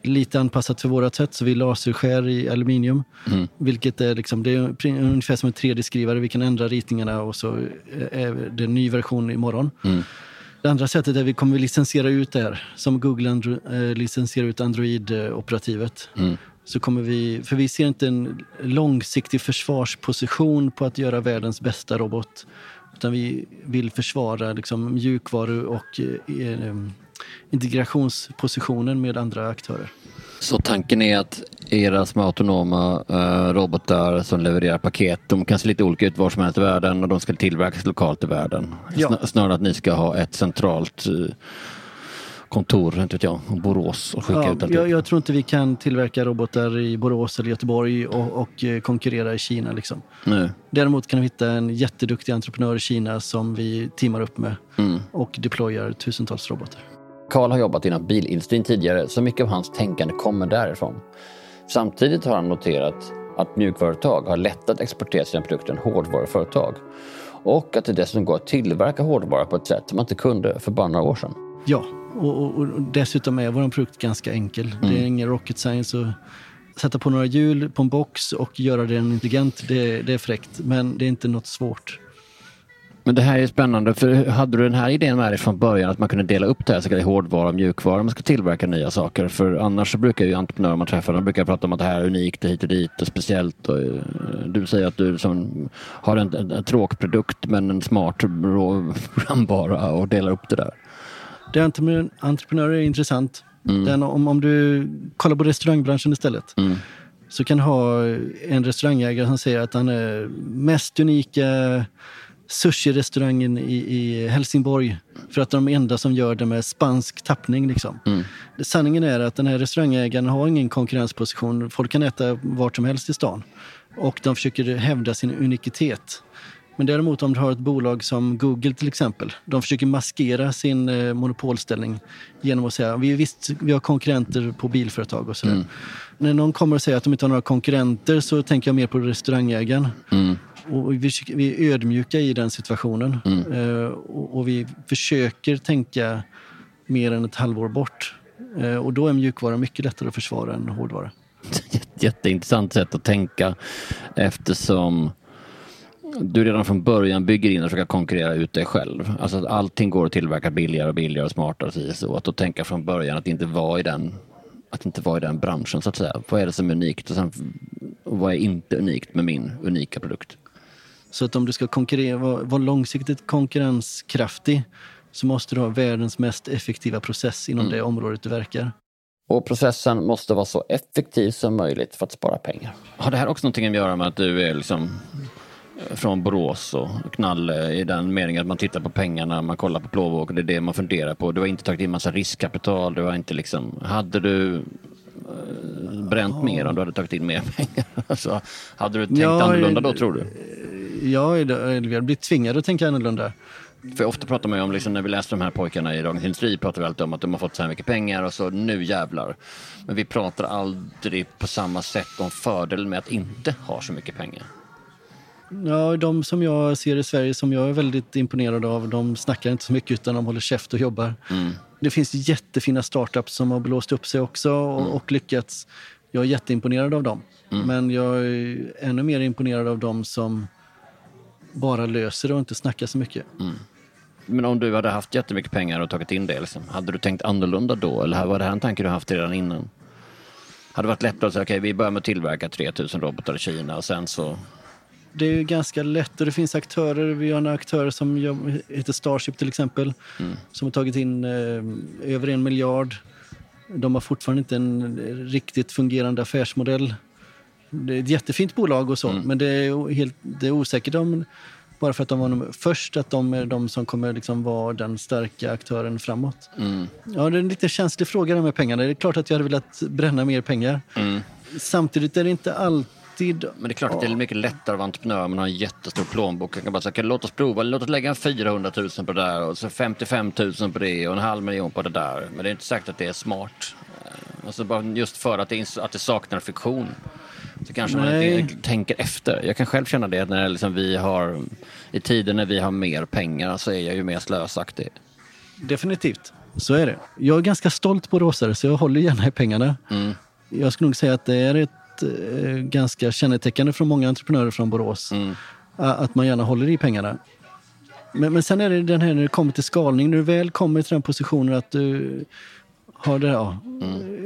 Lite 0.04 0.40
anpassat 0.40 0.82
för 0.82 0.90
vårat 0.90 1.16
sätt, 1.16 1.34
så 1.34 1.46
vi 1.46 1.56
laserskär 1.56 2.28
i 2.28 2.50
aluminium. 2.50 3.04
Vilket 3.58 4.02
är, 4.02 4.16
liksom, 4.16 4.44
det 4.44 4.56
är 4.56 4.86
ungefär 4.86 5.36
som 5.36 5.48
en 5.48 5.54
3D-skrivare. 5.54 6.20
Vi 6.20 6.30
kan 6.30 6.42
ändra 6.42 6.68
ritningarna 6.68 7.22
och 7.22 7.36
så 7.36 7.58
är 8.12 8.50
det 8.52 8.64
en 8.64 8.74
ny 8.74 8.90
version 8.90 9.32
imorgon. 9.32 9.72
Det 10.62 10.70
andra 10.70 10.88
sättet 10.88 11.16
är 11.16 11.20
att 11.20 11.26
vi 11.26 11.34
kommer 11.34 11.60
licensiera 11.60 12.10
ut 12.10 12.32
det 12.32 12.42
här. 12.42 12.64
Som 12.76 13.00
Google 13.00 13.30
Andro, 13.30 13.74
eh, 13.74 13.96
licensierar 13.96 14.48
ut 14.48 14.62
Android-operativet. 14.62 16.10
Så 16.66 16.80
kommer 16.80 17.02
vi, 17.02 17.42
för 17.44 17.56
vi 17.56 17.68
ser 17.68 17.88
inte 17.88 18.08
en 18.08 18.46
långsiktig 18.62 19.42
försvarsposition 19.42 20.72
på 20.72 20.86
att 20.86 20.98
göra 20.98 21.22
världens 21.22 21.62
bästa 21.62 21.98
robot. 21.98 22.48
Utan 22.96 23.12
vi 23.12 23.46
vill 23.64 23.92
försvara 23.92 24.54
liksom, 24.54 24.94
mjukvaru 24.94 25.66
och 25.66 26.00
eh, 26.00 26.48
eh, 26.48 26.76
integrationspositionen 27.52 29.02
med 29.02 29.18
andra 29.18 29.50
aktörer. 29.50 29.92
Så 30.40 30.58
tanken 30.60 31.02
är 31.02 31.18
att 31.20 31.42
era 31.70 32.06
små 32.06 32.24
autonoma 32.24 33.04
eh, 33.10 33.54
robotar 33.54 34.24
som 34.24 34.40
levererar 34.40 34.78
paket, 34.78 35.20
de 35.28 35.46
kan 35.46 35.60
se 35.60 35.68
lite 35.68 35.84
olika 35.84 36.06
ut 36.08 36.18
var 36.18 36.30
som 36.30 36.44
helst 36.44 36.58
i 36.58 36.62
världen 36.62 37.04
och 37.04 37.10
de 37.10 37.20
ska 37.20 37.34
tillverkas 37.34 37.86
lokalt 37.86 38.24
i 38.24 38.28
världen. 38.28 38.76
Ja. 38.96 39.08
Snar- 39.10 39.26
Snarare 39.26 39.54
att 39.54 39.62
ni 39.62 39.74
ska 39.74 39.94
ha 39.94 40.18
ett 40.18 40.34
centralt 40.34 41.06
eh, 41.08 41.36
kontor, 42.50 43.00
inte 43.00 43.16
vet 43.16 43.24
jag, 43.24 43.40
Borås 43.48 44.14
och 44.14 44.26
skicka 44.26 44.40
Ja, 44.44 44.54
ut 44.54 44.64
allt. 44.64 44.72
jag, 44.74 44.90
jag 44.90 45.06
tror 45.06 45.18
inte 45.18 45.32
vi 45.34 45.44
kan 45.44 45.76
tillverka 45.76 46.26
robotar 46.26 46.80
i 46.80 46.98
Borås 46.98 47.40
eller 47.40 47.50
Göteborg 47.50 48.08
och, 48.08 48.42
och 48.42 48.64
eh, 48.64 48.82
konkurrera 48.82 49.34
i 49.34 49.38
Kina. 49.38 49.72
Liksom. 49.72 50.02
Nu. 50.24 50.50
Däremot 50.72 51.08
kan 51.08 51.20
vi 51.20 51.24
hitta 51.24 51.48
en 51.52 51.70
jätteduktig 51.70 52.32
entreprenör 52.34 52.76
i 52.76 52.80
Kina 52.80 53.20
som 53.20 53.56
vi 53.56 53.90
teamar 53.98 54.22
upp 54.22 54.38
med 54.38 54.56
Mm. 54.78 55.00
och 55.12 55.36
deployar 55.40 55.92
tusentals 55.92 56.50
robotar. 56.50 56.82
Karl 57.30 57.52
har 57.52 57.58
jobbat 57.58 57.86
inom 57.86 58.06
bilindustrin 58.06 58.64
tidigare, 58.64 59.08
så 59.08 59.22
mycket 59.22 59.44
av 59.44 59.48
hans 59.48 59.72
tänkande 59.72 60.14
kommer 60.14 60.48
därifrån. 60.48 60.96
Samtidigt 61.70 62.26
har 62.26 62.36
han 62.36 62.50
noterat 62.50 63.14
att 63.38 63.56
mjukföretag 63.56 64.22
har 64.22 64.38
lätt 64.38 64.70
att 64.70 64.82
exportera 64.82 65.26
sina 65.26 65.44
produkter 65.44 65.74
än 65.74 65.80
hårdvaruföretag. 65.80 66.76
Och 67.44 67.78
att 67.78 67.86
det 67.86 67.94
dessutom 67.94 68.26
går 68.26 68.36
att 68.36 68.48
tillverka 68.48 69.04
hårdvara 69.04 69.46
på 69.46 69.56
ett 69.56 69.68
sätt 69.68 69.84
som 69.86 69.96
man 69.96 70.04
inte 70.04 70.16
kunde 70.16 70.60
för 70.60 70.72
bara 70.72 70.88
några 70.88 71.06
år 71.06 71.16
sedan. 71.16 71.34
Ja, 71.66 71.84
och, 72.16 72.44
och, 72.44 72.60
och 72.60 72.82
dessutom 72.82 73.40
är 73.40 73.52
vår 73.52 73.70
produkt 73.70 73.98
ganska 73.98 74.34
enkel. 74.34 74.76
Det 74.82 75.00
är 75.00 75.06
ingen 75.06 75.30
rocket 75.30 75.58
science 75.58 75.98
att 75.98 76.80
sätta 76.80 77.00
på 77.00 77.10
några 77.10 77.26
hjul 77.26 77.70
på 77.70 77.82
en 77.82 77.90
box 77.90 78.32
och 78.32 78.60
göra 78.60 78.84
den 78.84 79.12
intelligent. 79.12 79.68
Det, 79.68 80.02
det 80.02 80.14
är 80.14 80.18
fräckt, 80.18 80.60
men 80.60 80.98
det 80.98 81.06
är 81.06 81.10
inte 81.10 81.28
något 81.28 81.48
svårt. 81.48 82.00
Men 83.08 83.16
det 83.16 83.22
här 83.22 83.40
är 83.40 83.48
spännande, 83.48 83.94
för 83.94 84.26
hade 84.30 84.58
du 84.58 84.64
den 84.64 84.74
här 84.74 84.90
idén 84.90 85.18
med 85.18 85.32
dig 85.32 85.38
från 85.38 85.58
början 85.58 85.90
att 85.90 86.00
man 86.00 86.10
kunde 86.10 86.24
dela 86.24 86.46
upp 86.48 86.66
det 86.66 86.74
här 86.74 86.82
så 86.82 86.90
kallade 86.90 87.06
hårdvara 87.06 87.50
och 87.50 87.56
mjukvara, 87.56 88.04
man 88.04 88.10
ska 88.10 88.22
tillverka 88.22 88.68
nya 88.68 88.92
saker. 88.92 89.28
För 89.28 89.56
annars 89.56 89.92
så 89.92 89.98
brukar 89.98 90.26
ju 90.26 90.34
entreprenörer 90.34 90.76
man 90.76 90.88
träffar, 90.88 91.14
de 91.14 91.24
brukar 91.24 91.46
prata 91.46 91.68
om 91.68 91.74
att 91.74 91.80
det 91.80 91.86
här 91.86 92.02
är 92.02 92.06
unikt 92.06 92.44
och 92.44 92.50
hit 92.50 92.64
och 92.64 92.70
dit 92.70 93.02
och 93.02 93.08
speciellt. 93.08 93.70
Och, 93.70 93.80
eh, 93.80 93.94
du 94.46 94.66
säger 94.66 94.88
att 94.88 94.98
du 94.98 95.18
som 95.18 95.70
har 95.80 96.18
en, 96.18 96.36
en, 96.36 96.52
en 96.52 96.64
tråkprodukt 96.64 97.46
men 97.46 97.70
en 97.70 97.82
smart 97.82 98.18
programvara 98.18 99.92
och 99.92 100.08
delar 100.08 100.32
upp 100.32 100.50
det 100.50 100.56
där. 100.56 100.72
Det 101.54 101.60
är 101.60 102.10
entreprenörer 102.20 102.74
är 102.74 102.82
intressant. 102.82 103.44
Den, 103.64 104.04
om, 104.04 104.28
om 104.28 104.42
du 104.42 104.88
kollar 105.18 105.36
på 105.36 105.44
restaurangbranschen 105.44 106.14
istället 106.14 106.54
Mm. 106.58 106.76
så 107.30 107.44
kan 107.44 107.60
ha 107.60 108.04
en 108.48 108.64
restaurangägare 108.64 109.28
som 109.28 109.38
säger 109.38 109.60
att 109.60 109.74
han 109.74 109.90
är 109.90 110.30
mest 110.50 111.00
unika 111.00 111.46
sushi-restaurangen 112.48 113.58
i, 113.58 113.76
i 113.76 114.28
Helsingborg 114.28 114.98
för 115.30 115.42
att 115.42 115.50
de 115.50 115.68
är 115.68 115.72
de 115.72 115.76
enda 115.76 115.98
som 115.98 116.14
gör 116.14 116.36
det 116.36 116.46
med 116.46 116.66
spansk 116.66 117.22
tappning. 117.22 117.68
Liksom. 117.68 118.00
Sanningen 118.62 119.04
är 119.04 119.20
att 119.20 119.36
den 119.36 119.48
här 119.48 119.58
restaurangägaren 119.60 120.30
har 120.30 120.48
ingen 120.48 120.70
konkurrensposition. 120.70 121.70
Folk 121.70 121.92
kan 121.92 122.04
äta 122.04 122.40
vart 122.44 122.76
som 122.76 122.86
helst 122.86 123.10
i 123.10 123.14
stan 123.14 123.44
och 123.98 124.20
de 124.24 124.36
försöker 124.36 124.76
hävda 124.76 125.14
sin 125.14 125.32
unikitet. 125.36 126.24
Men 126.78 126.88
däremot 126.88 127.24
om 127.24 127.34
du 127.34 127.40
har 127.40 127.52
ett 127.52 127.58
bolag 127.58 128.04
som 128.04 128.38
Google 128.38 128.74
till 128.74 128.88
exempel. 128.88 129.34
De 129.46 129.62
försöker 129.62 129.86
maskera 129.86 130.54
sin 130.54 130.90
eh, 130.90 131.14
monopolställning 131.14 132.00
genom 132.42 132.66
att 132.66 132.74
säga 132.74 132.98
vi 132.98 133.14
visst, 133.14 133.50
vi 133.60 133.72
har 133.72 133.80
konkurrenter 133.80 134.54
på 134.58 134.68
bilföretag 134.68 135.30
och 135.30 135.38
sådär. 135.38 135.66
När 136.18 136.34
någon 136.34 136.54
kommer 136.54 136.76
och 136.76 136.82
säger 136.82 136.98
att 136.98 137.04
de 137.04 137.14
inte 137.14 137.26
har 137.26 137.30
några 137.30 137.42
konkurrenter 137.42 138.20
så 138.20 138.44
tänker 138.44 138.70
jag 138.70 138.76
mer 138.76 138.88
på 138.88 139.00
restaurangägaren. 139.00 139.88
Och 140.72 140.94
vi, 140.94 141.12
vi 141.28 141.68
är 141.68 141.74
ödmjuka 141.74 142.20
i 142.20 142.34
den 142.34 142.50
situationen. 142.50 143.18
Eh, 143.52 143.92
och, 143.92 144.38
och 144.38 144.48
vi 144.48 144.68
försöker 144.90 145.58
tänka 145.58 146.24
mer 146.86 147.12
än 147.12 147.26
ett 147.26 147.36
halvår 147.36 147.70
bort. 147.70 148.16
Eh, 148.60 148.76
och 148.76 148.94
då 148.94 149.08
är 149.08 149.14
mjukvara 149.14 149.58
mycket 149.58 149.86
lättare 149.86 150.10
att 150.10 150.16
försvara 150.16 150.54
än 150.54 150.70
hårdvara. 150.70 151.12
Jätteintressant 152.00 152.74
sätt 152.74 152.96
att 152.96 153.04
tänka 153.04 153.56
eftersom 154.16 155.12
du 156.22 156.44
redan 156.44 156.66
från 156.66 156.84
början 156.84 157.26
bygger 157.26 157.50
in 157.50 157.64
och 157.64 157.70
försöker 157.70 157.86
konkurrera 157.86 158.34
ut 158.34 158.54
dig 158.54 158.66
själv. 158.66 159.14
Alltså 159.20 159.38
att 159.38 159.46
allting 159.46 159.90
går 159.90 160.06
att 160.06 160.12
tillverka 160.12 160.52
billigare 160.52 160.90
och 160.90 160.96
billigare 160.96 161.26
och 161.26 161.32
smartare. 161.32 161.90
och 161.90 161.96
så 161.96 162.16
att 162.16 162.24
då 162.24 162.32
tänka 162.32 162.64
från 162.64 162.86
början 162.86 163.18
att 163.18 163.28
inte 163.28 163.46
vara 163.46 163.80
i 163.80 163.84
den 163.84 164.14
att 164.70 164.86
inte 164.86 165.02
vara 165.02 165.18
i 165.18 165.22
den 165.22 165.40
branschen 165.40 165.82
så 165.82 165.90
att 165.90 165.96
säga. 165.96 166.22
Vad 166.30 166.42
är 166.42 166.46
det 166.46 166.52
som 166.52 166.70
är 166.70 166.74
unikt 166.74 167.10
och 167.10 167.16
sen 167.16 167.32
och 168.04 168.18
vad 168.18 168.34
är 168.34 168.38
inte 168.38 168.76
unikt 168.76 169.14
med 169.14 169.26
min 169.26 169.52
unika 169.62 170.00
produkt? 170.00 170.38
Så 171.18 171.26
att 171.26 171.36
om 171.36 171.46
du 171.46 171.52
ska 171.52 171.68
konkurrera, 171.68 172.18
vara, 172.18 172.44
vara 172.44 172.62
långsiktigt 172.62 173.28
konkurrenskraftig 173.28 174.64
så 175.12 175.26
måste 175.26 175.56
du 175.56 175.62
ha 175.62 175.68
världens 175.68 176.20
mest 176.20 176.48
effektiva 176.48 177.00
process 177.00 177.50
inom 177.50 177.70
det 177.70 177.82
området 177.82 178.22
du 178.22 178.30
verkar. 178.30 178.72
Och 179.30 179.46
processen 179.46 180.06
måste 180.06 180.34
vara 180.34 180.46
så 180.46 180.64
effektiv 180.70 181.32
som 181.32 181.56
möjligt 181.56 181.96
för 181.96 182.06
att 182.06 182.12
spara 182.12 182.38
pengar. 182.38 182.76
Har 182.98 183.12
det 183.12 183.18
här 183.18 183.28
också 183.28 183.48
någonting 183.48 183.68
att 183.68 183.76
göra 183.76 183.96
med 183.96 184.08
att 184.08 184.16
du 184.16 184.42
är 184.42 184.54
liksom 184.54 184.90
eh, 185.78 185.96
från 185.96 186.24
Borås 186.24 186.74
och 186.74 186.90
Knalle 187.12 187.72
i 187.72 187.84
den 187.84 188.14
meningen 188.14 188.42
att 188.42 188.48
man 188.48 188.58
tittar 188.58 188.80
på 188.80 188.90
pengarna, 188.90 189.42
man 189.42 189.58
kollar 189.58 189.80
på 189.80 189.88
plånboken, 189.88 190.36
det 190.36 190.42
är 190.42 190.44
det 190.44 190.62
man 190.62 190.74
funderar 190.74 191.14
på. 191.14 191.32
Du 191.32 191.42
har 191.42 191.48
inte 191.48 191.64
tagit 191.64 191.82
in 191.82 191.92
massa 191.92 192.12
riskkapital, 192.12 192.94
du 192.94 193.04
har 193.04 193.16
inte 193.16 193.34
liksom, 193.34 193.80
hade 193.86 194.20
du 194.20 194.56
eh, 194.56 196.02
bränt 196.10 196.44
mer 196.44 196.66
om 196.66 196.76
du 196.76 196.82
hade 196.82 196.94
tagit 196.94 197.14
in 197.14 197.26
mer 197.26 197.42
pengar? 197.58 197.86
Alltså, 198.08 198.42
hade 198.76 199.00
du 199.00 199.06
tänkt 199.06 199.20
Ja, 199.20 199.44
annorlunda 199.44 199.82
då 199.82 199.90
eh, 199.90 199.96
tror 199.96 200.14
du? 200.14 200.28
Ja, 201.04 201.38
eller 201.38 201.80
vi 201.82 201.94
har 201.96 202.02
blivit 202.02 202.22
tvingade 202.22 202.60
att 202.60 202.66
tänka 202.66 202.88
annorlunda. 202.88 203.34
För 203.98 204.06
ofta 204.06 204.28
pratar 204.28 204.50
man 204.50 204.60
ju 204.60 204.64
om, 204.64 204.72
liksom, 204.72 204.94
när 204.94 205.02
vi 205.02 205.10
läser 205.10 205.30
de 205.38 205.42
här 205.44 205.52
pojkarna 205.52 205.96
i 205.96 206.02
Dagens 206.02 206.24
Industri, 206.24 206.58
pratar 206.58 206.82
vi 206.82 206.88
alltid 206.88 207.02
om 207.04 207.14
att 207.14 207.22
de 207.22 207.34
har 207.34 207.40
fått 207.40 207.56
så 207.56 207.62
här 207.64 207.70
mycket 207.70 207.86
pengar 207.86 208.24
och 208.24 208.34
så 208.34 208.50
nu 208.50 208.84
jävlar. 208.84 209.36
Men 209.86 209.96
vi 209.96 210.06
pratar 210.06 210.44
aldrig 210.44 211.26
på 211.40 211.48
samma 211.48 211.82
sätt 211.82 212.08
om 212.20 212.32
fördelen 212.32 212.90
med 212.90 213.00
att 213.00 213.12
inte 213.12 213.56
ha 213.68 213.82
så 213.82 213.94
mycket 213.94 214.18
pengar. 214.18 214.44
Ja, 215.66 215.98
de 215.98 216.24
som 216.24 216.44
jag 216.44 216.78
ser 216.78 216.96
i 216.96 217.04
Sverige 217.04 217.34
som 217.34 217.54
jag 217.54 217.70
är 217.70 217.74
väldigt 217.74 218.16
imponerad 218.16 218.66
av, 218.66 218.90
de 218.90 219.16
snackar 219.16 219.52
inte 219.52 219.64
så 219.64 219.74
mycket 219.74 219.92
utan 219.92 220.16
de 220.16 220.26
håller 220.26 220.40
käft 220.40 220.74
och 220.74 220.80
jobbar. 220.80 221.14
Mm. 221.30 221.52
Det 221.80 221.90
finns 221.90 222.14
jättefina 222.30 222.84
startups 222.84 223.34
som 223.36 223.52
har 223.52 223.60
blåst 223.60 223.92
upp 223.92 224.06
sig 224.06 224.22
också 224.22 224.52
och, 224.52 224.82
Mm. 224.82 224.92
och 224.94 225.12
lyckats. 225.12 225.68
Jag 226.12 226.22
är 226.24 226.28
jätteimponerad 226.28 226.94
av 226.94 227.04
dem. 227.04 227.22
Mm. 227.52 227.68
Men 227.68 227.90
jag 227.92 228.18
är 228.26 228.74
ännu 228.80 229.04
mer 229.04 229.20
imponerad 229.20 229.68
av 229.68 229.80
dem 229.80 230.04
som 230.04 230.48
bara 231.58 231.86
löser 231.86 232.28
det 232.28 232.34
och 232.34 232.40
inte 232.40 232.56
snackar 232.56 232.86
så 232.86 232.98
mycket. 232.98 233.26
Men 234.26 234.46
om 234.46 234.60
du 234.60 234.76
hade 234.76 234.90
haft 234.90 235.16
jättemycket 235.16 235.52
pengar 235.52 235.80
och 235.80 235.90
tagit 235.90 236.12
in 236.12 236.28
det, 236.28 236.40
liksom, 236.40 236.62
hade 236.70 236.92
du 236.92 236.98
tänkt 236.98 237.22
annorlunda 237.22 237.76
då? 237.76 238.04
Eller 238.04 238.26
var 238.26 238.40
det 238.40 238.46
här 238.46 238.52
en 238.52 238.60
tanke 238.60 238.84
du 238.84 238.90
haft 238.90 239.12
redan 239.12 239.34
innan? 239.34 239.70
Hade 240.72 240.86
det 240.86 240.90
varit 240.90 241.04
lättare 241.04 241.28
att 241.28 241.34
säga, 241.34 241.44
okej, 241.44 241.60
vi 241.60 241.74
börjar 241.74 241.92
med 241.92 242.00
att 242.00 242.04
tillverka 242.04 242.50
3000 242.50 243.02
robotar 243.02 243.36
i 243.36 243.40
Kina 243.40 243.78
och 243.78 243.86
sen 243.86 244.08
så... 244.08 244.38
Det 245.14 245.26
är 245.26 245.32
ju 245.32 245.44
ganska 245.44 245.84
lätt 245.84 246.20
och 246.20 246.26
det 246.26 246.32
finns 246.32 246.56
aktörer. 246.56 247.14
Vi 247.14 247.32
har 247.32 247.38
en 247.38 247.48
aktör 247.48 247.90
som 247.90 248.18
heter 248.68 248.94
Starship 248.94 249.38
till 249.38 249.48
exempel. 249.48 249.94
Som 250.52 250.66
har 250.66 250.72
tagit 250.72 250.96
in 250.96 251.24
eh, 251.24 252.12
över 252.14 252.28
en 252.28 252.44
miljard. 252.44 252.96
De 253.68 253.94
har 253.94 254.02
fortfarande 254.02 254.40
inte 254.40 254.56
en 254.56 255.00
riktigt 255.28 255.72
fungerande 255.72 256.22
affärsmodell. 256.22 256.96
Det 257.70 257.94
är 257.96 258.00
ett 258.00 258.10
jättefint 258.10 258.56
bolag 258.56 258.90
och 258.90 259.00
så, 259.00 259.12
men 259.12 259.38
det 259.38 259.46
är, 259.48 259.90
helt, 259.94 260.16
det 260.22 260.48
är 260.48 260.52
osäkert 260.52 260.96
om, 260.96 261.26
bara 261.80 261.94
för 261.94 262.04
att 262.04 262.10
de 262.10 262.20
var 262.40 262.52
först, 262.52 262.98
att 262.98 263.10
de 263.10 263.34
är 263.34 263.46
de 263.46 263.70
som 263.70 263.86
kommer 263.86 264.14
liksom 264.14 264.44
vara 264.44 264.74
den 264.74 264.98
starka 264.98 265.52
aktören 265.52 266.00
framåt. 266.00 266.50
Mm. 266.58 266.88
Ja, 267.04 267.30
det 267.30 267.38
är 267.38 267.40
en 267.40 267.48
lite 267.48 267.70
känslig 267.70 268.08
fråga 268.08 268.36
det 268.36 268.42
med 268.42 268.56
pengarna. 268.56 268.84
Det 268.84 268.90
är 268.90 268.94
klart 268.94 269.18
att 269.18 269.30
jag 269.30 269.36
hade 269.38 269.44
velat 269.50 269.82
bränna 269.90 270.26
mer 270.26 270.42
pengar. 270.42 270.82
Mm. 270.96 271.22
Samtidigt 271.60 272.18
är 272.18 272.24
det 272.24 272.30
inte 272.30 272.54
alltid 272.54 273.46
Men 273.60 273.64
det 273.64 273.72
är 273.72 273.74
klart 273.74 273.92
att 273.92 274.02
det 274.02 274.08
är 274.08 274.16
mycket 274.16 274.38
lättare 274.38 274.74
att 274.74 274.78
vara 274.80 274.84
entreprenör 274.84 275.26
om 275.26 275.32
man 275.32 275.38
har 275.40 275.46
en 275.46 275.56
jättestor 275.56 276.04
plånbok. 276.04 276.58
Jag 276.58 276.64
kan 276.64 276.74
bara 276.74 276.82
säga, 276.82 276.92
"Okej, 276.92 277.04
låt 277.04 277.26
oss 277.26 277.32
prova, 277.32 277.64
låt 277.64 277.82
oss 277.84 277.90
lägga 277.90 278.10
en 278.10 278.16
400 278.16 278.72
000 278.78 278.90
på 278.90 279.14
det 279.14 279.22
där 279.22 279.42
och 279.42 279.58
så 279.58 279.70
55 279.70 280.32
000 280.60 280.72
på 280.72 280.80
det 280.80 281.08
och 281.08 281.14
en 281.14 281.20
halv 281.20 281.44
miljon 281.44 281.72
på 281.72 281.82
det 281.82 281.90
där. 281.90 282.28
Men 282.36 282.44
det 282.44 282.50
är 282.50 282.52
inte 282.52 282.64
säkert 282.66 282.90
att 282.90 282.98
det 282.98 283.06
är 283.06 283.14
smart. 283.14 283.76
Eh, 284.06 284.12
Alltså 284.46 284.64
bara 284.64 284.82
just 284.84 285.18
för 285.18 285.40
att 285.40 285.50
det, 285.50 285.78
att 285.78 285.92
det 285.92 286.00
saknar 286.00 286.40
fiktion. 286.40 286.88
Så 287.68 287.74
kanske 287.74 287.98
man 287.98 288.06
Nej. 288.06 288.40
inte 288.40 288.56
tänker 288.56 288.96
efter. 289.02 289.42
Jag 289.44 289.58
kan 289.58 289.66
själv 289.66 289.86
känna 289.86 290.08
det 290.08 290.26
när 290.26 290.50
liksom 290.50 290.74
vi 290.74 290.96
har, 290.96 291.42
i 291.92 292.00
tider 292.00 292.34
när 292.34 292.46
vi 292.46 292.60
har 292.60 292.72
mer 292.72 293.06
pengar 293.06 293.58
så 293.58 293.72
är 293.72 293.80
jag 293.80 293.96
ju 293.96 294.04
mer 294.04 294.20
slösaktig. 294.20 294.90
Definitivt, 295.56 296.34
så 296.56 296.74
är 296.74 296.86
det. 296.86 296.96
Jag 297.18 297.38
är 297.38 297.42
ganska 297.42 297.70
stolt 297.70 298.10
boråsare 298.10 298.56
så 298.56 298.68
jag 298.68 298.78
håller 298.78 299.02
gärna 299.02 299.28
i 299.28 299.32
pengarna. 299.32 299.76
Mm. 299.92 300.14
Jag 300.50 300.74
skulle 300.74 300.88
nog 300.88 300.96
säga 300.96 301.14
att 301.14 301.26
det 301.26 301.36
är 301.36 301.56
ett 301.56 302.04
eh, 302.04 302.56
ganska 302.56 303.12
kännetecknande 303.12 303.74
från 303.74 303.88
många 303.88 304.10
entreprenörer 304.10 304.52
från 304.52 304.70
Borås. 304.70 305.12
Mm. 305.12 305.36
Att 305.76 306.16
man 306.16 306.28
gärna 306.28 306.44
håller 306.44 306.70
i 306.70 306.78
pengarna. 306.78 307.18
Men, 308.14 308.34
men 308.34 308.44
sen 308.44 308.62
är 308.62 308.70
det 308.70 308.82
den 308.82 309.02
här 309.02 309.14
när 309.14 309.22
det 309.22 309.28
kommer 309.28 309.52
till 309.52 309.64
skalning. 309.64 310.10
När 310.10 310.18
du 310.18 310.24
väl 310.24 310.52
kommer 310.52 310.82
till 310.82 310.96
den 310.96 311.02
positionen 311.02 311.56
att 311.56 311.72
du 311.72 312.26
har 312.94 313.20
det 313.20 313.28
ja, 313.28 313.58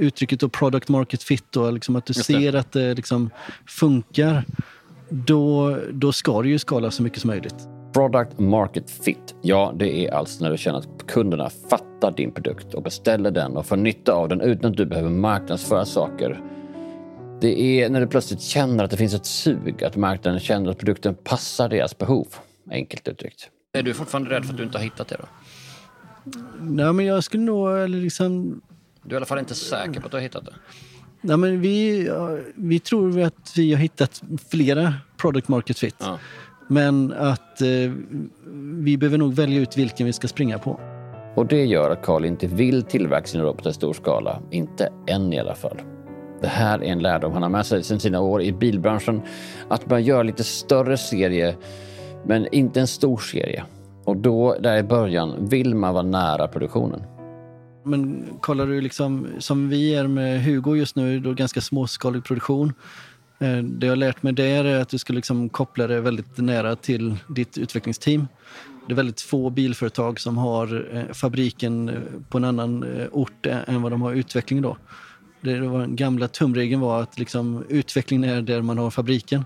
uttrycket 0.02 0.40
då 0.40 0.50
product 0.50 0.90
market 0.90 1.24
fit. 1.24 1.44
Då, 1.50 1.72
liksom 1.72 1.96
att 1.96 2.06
du 2.06 2.14
Just 2.16 2.28
det. 2.28 2.34
ser 2.34 2.56
att 2.56 2.72
det 2.72 2.94
liksom 2.94 3.30
funkar. 3.68 4.46
Då, 5.10 5.78
då 5.92 6.12
ska 6.12 6.42
du 6.42 6.50
ju 6.50 6.60
skala 6.60 6.92
så 6.92 7.04
mycket 7.04 7.22
som 7.22 7.28
möjligt. 7.28 7.56
Product 7.94 8.40
market 8.40 8.92
fit. 8.92 9.36
Ja, 9.42 9.74
det 9.80 10.08
är 10.08 10.14
alltså 10.14 10.44
när 10.44 10.52
du 10.52 10.58
känner 10.58 10.80
att 10.80 11.08
kunderna 11.08 11.50
fattar 11.70 12.12
din 12.12 12.32
produkt 12.32 12.74
och 12.74 12.84
beställer 12.84 13.32
den 13.32 13.58
och 13.58 13.66
får 13.66 13.78
nytta 13.78 14.14
av 14.14 14.30
den 14.30 14.42
utan 14.42 14.72
att 14.72 14.78
du 14.78 14.86
behöver 14.86 15.10
marknadsföra 15.10 15.86
saker. 15.86 16.42
Det 17.42 17.62
är 17.62 17.90
när 17.90 18.02
du 18.02 18.08
plötsligt 18.08 18.42
känner 18.42 18.84
att 18.84 18.92
det 18.92 18.98
finns 18.98 19.14
ett 19.14 19.26
sug, 19.26 19.84
att 19.84 19.96
marknaden 19.96 20.40
känner 20.40 20.72
att 20.72 20.78
produkten 20.78 21.16
passar 21.16 21.70
deras 21.70 21.98
behov. 21.98 22.28
Enkelt 22.72 23.08
uttryckt. 23.08 23.50
Är 23.74 23.84
du 23.84 23.94
fortfarande 23.94 24.30
rädd 24.30 24.46
för 24.46 24.52
att 24.52 24.58
du 24.58 24.64
inte 24.64 24.78
har 24.78 24.84
hittat 24.84 25.08
det 25.08 25.18
då? 25.20 25.26
Nej, 26.60 26.94
men 26.94 27.06
jag 27.06 27.24
skulle 27.24 27.44
nog 27.44 27.72
eller 27.78 28.00
liksom, 28.02 28.62
Du 29.04 29.10
är 29.10 29.14
i 29.14 29.18
alla 29.18 29.26
fall 29.26 29.40
inte 29.40 29.56
säker 29.56 30.00
på 30.00 30.06
att 30.06 30.12
du 30.12 30.18
har 30.18 30.22
hittat 30.22 30.46
det? 30.46 30.54
Nej, 31.22 31.38
men 31.38 31.62
vi, 31.62 32.10
vi 32.56 32.80
tror 32.80 33.22
att 33.22 33.54
vi 33.56 33.74
har 33.74 33.80
hittat 33.80 34.24
flera 34.50 34.94
product 35.18 35.48
market 35.48 35.80
fit. 35.80 35.96
Ja. 36.00 36.20
Men 36.68 37.14
att 37.14 37.62
eh, 37.62 37.68
vi 38.74 38.98
behöver 38.98 39.18
nog 39.18 39.34
välja 39.34 39.62
ut 39.62 39.78
vilken 39.78 40.06
vi 40.06 40.14
ska 40.14 40.28
springa 40.28 40.60
på. 40.60 40.80
Och 41.36 41.48
det 41.48 41.66
gör 41.66 41.90
att 41.90 42.06
Carl 42.06 42.26
inte 42.26 42.48
vill 42.48 42.84
tillverka 42.84 43.28
sina 43.28 43.44
robotar 43.44 43.70
i 43.70 43.74
stor 43.74 43.94
skala. 43.94 44.42
Inte 44.52 44.90
än 45.08 45.34
i 45.34 45.40
alla 45.40 45.56
fall. 45.56 45.82
Det 46.42 46.48
här 46.48 46.84
är 46.84 46.92
en 46.92 47.00
lärdom 47.00 47.34
han 47.34 47.44
har 47.44 47.50
med 47.50 47.66
sig 47.66 47.84
sedan 47.84 48.00
sina 48.00 48.20
år 48.20 48.42
i 48.42 48.52
bilbranschen. 48.52 49.22
Att 49.68 49.90
man 49.90 50.04
gör 50.04 50.24
lite 50.24 50.44
större 50.44 50.98
serie, 50.98 51.56
men 52.26 52.48
inte 52.54 52.80
en 52.80 52.88
stor 52.88 53.18
serie. 53.18 53.64
Och 54.06 54.18
då, 54.18 54.56
där 54.60 54.78
i 54.78 54.84
början, 54.84 55.48
vill 55.48 55.76
man 55.76 55.94
vara 55.94 56.04
nära 56.04 56.48
produktionen. 56.48 57.04
Men 57.84 58.28
kollar 58.42 58.68
du 58.68 58.82
liksom, 58.82 59.28
som 59.40 59.70
vi 59.70 59.96
är 59.96 60.08
med 60.08 60.44
Hugo 60.44 60.76
just 60.76 60.96
nu, 60.96 61.20
då 61.20 61.34
ganska 61.34 61.62
småskalig 61.62 62.24
produktion. 62.24 62.74
Eh, 63.40 63.58
Det 63.58 63.86
jag 63.86 63.92
har 63.92 63.96
lärt 63.96 64.24
mig 64.24 64.34
där 64.34 64.66
är 64.66 64.80
att 64.80 64.90
du 64.90 64.98
ska 64.98 65.14
liksom 65.14 65.50
koppla 65.50 65.88
det 65.88 66.02
väldigt 66.02 66.38
nära 66.38 66.76
till 66.76 67.16
ditt 67.28 67.58
utvecklingsteam. 67.58 68.28
Det 68.88 68.94
är 68.94 68.96
väldigt 68.96 69.22
få 69.22 69.50
bilföretag 69.50 70.20
som 70.20 70.38
har 70.38 70.96
eh, 70.96 71.14
fabriken 71.14 71.90
eh, 71.90 71.96
på 72.30 72.38
en 72.38 72.44
annan 72.44 72.86
ort 73.12 73.46
än 73.46 73.82
vad 73.82 73.92
de 73.92 74.02
har 74.02 74.14
utveckling 74.14 74.62
då. 74.62 74.78
Det 75.42 75.60
var 75.60 75.80
den 75.80 75.96
gamla 75.96 76.28
tumregeln 76.28 76.82
var 76.82 77.02
att 77.02 77.20
liksom, 77.20 77.66
utvecklingen 77.70 78.30
är 78.30 78.42
där 78.42 78.62
man 78.62 78.78
har 78.78 78.92
fabriken. 78.92 79.46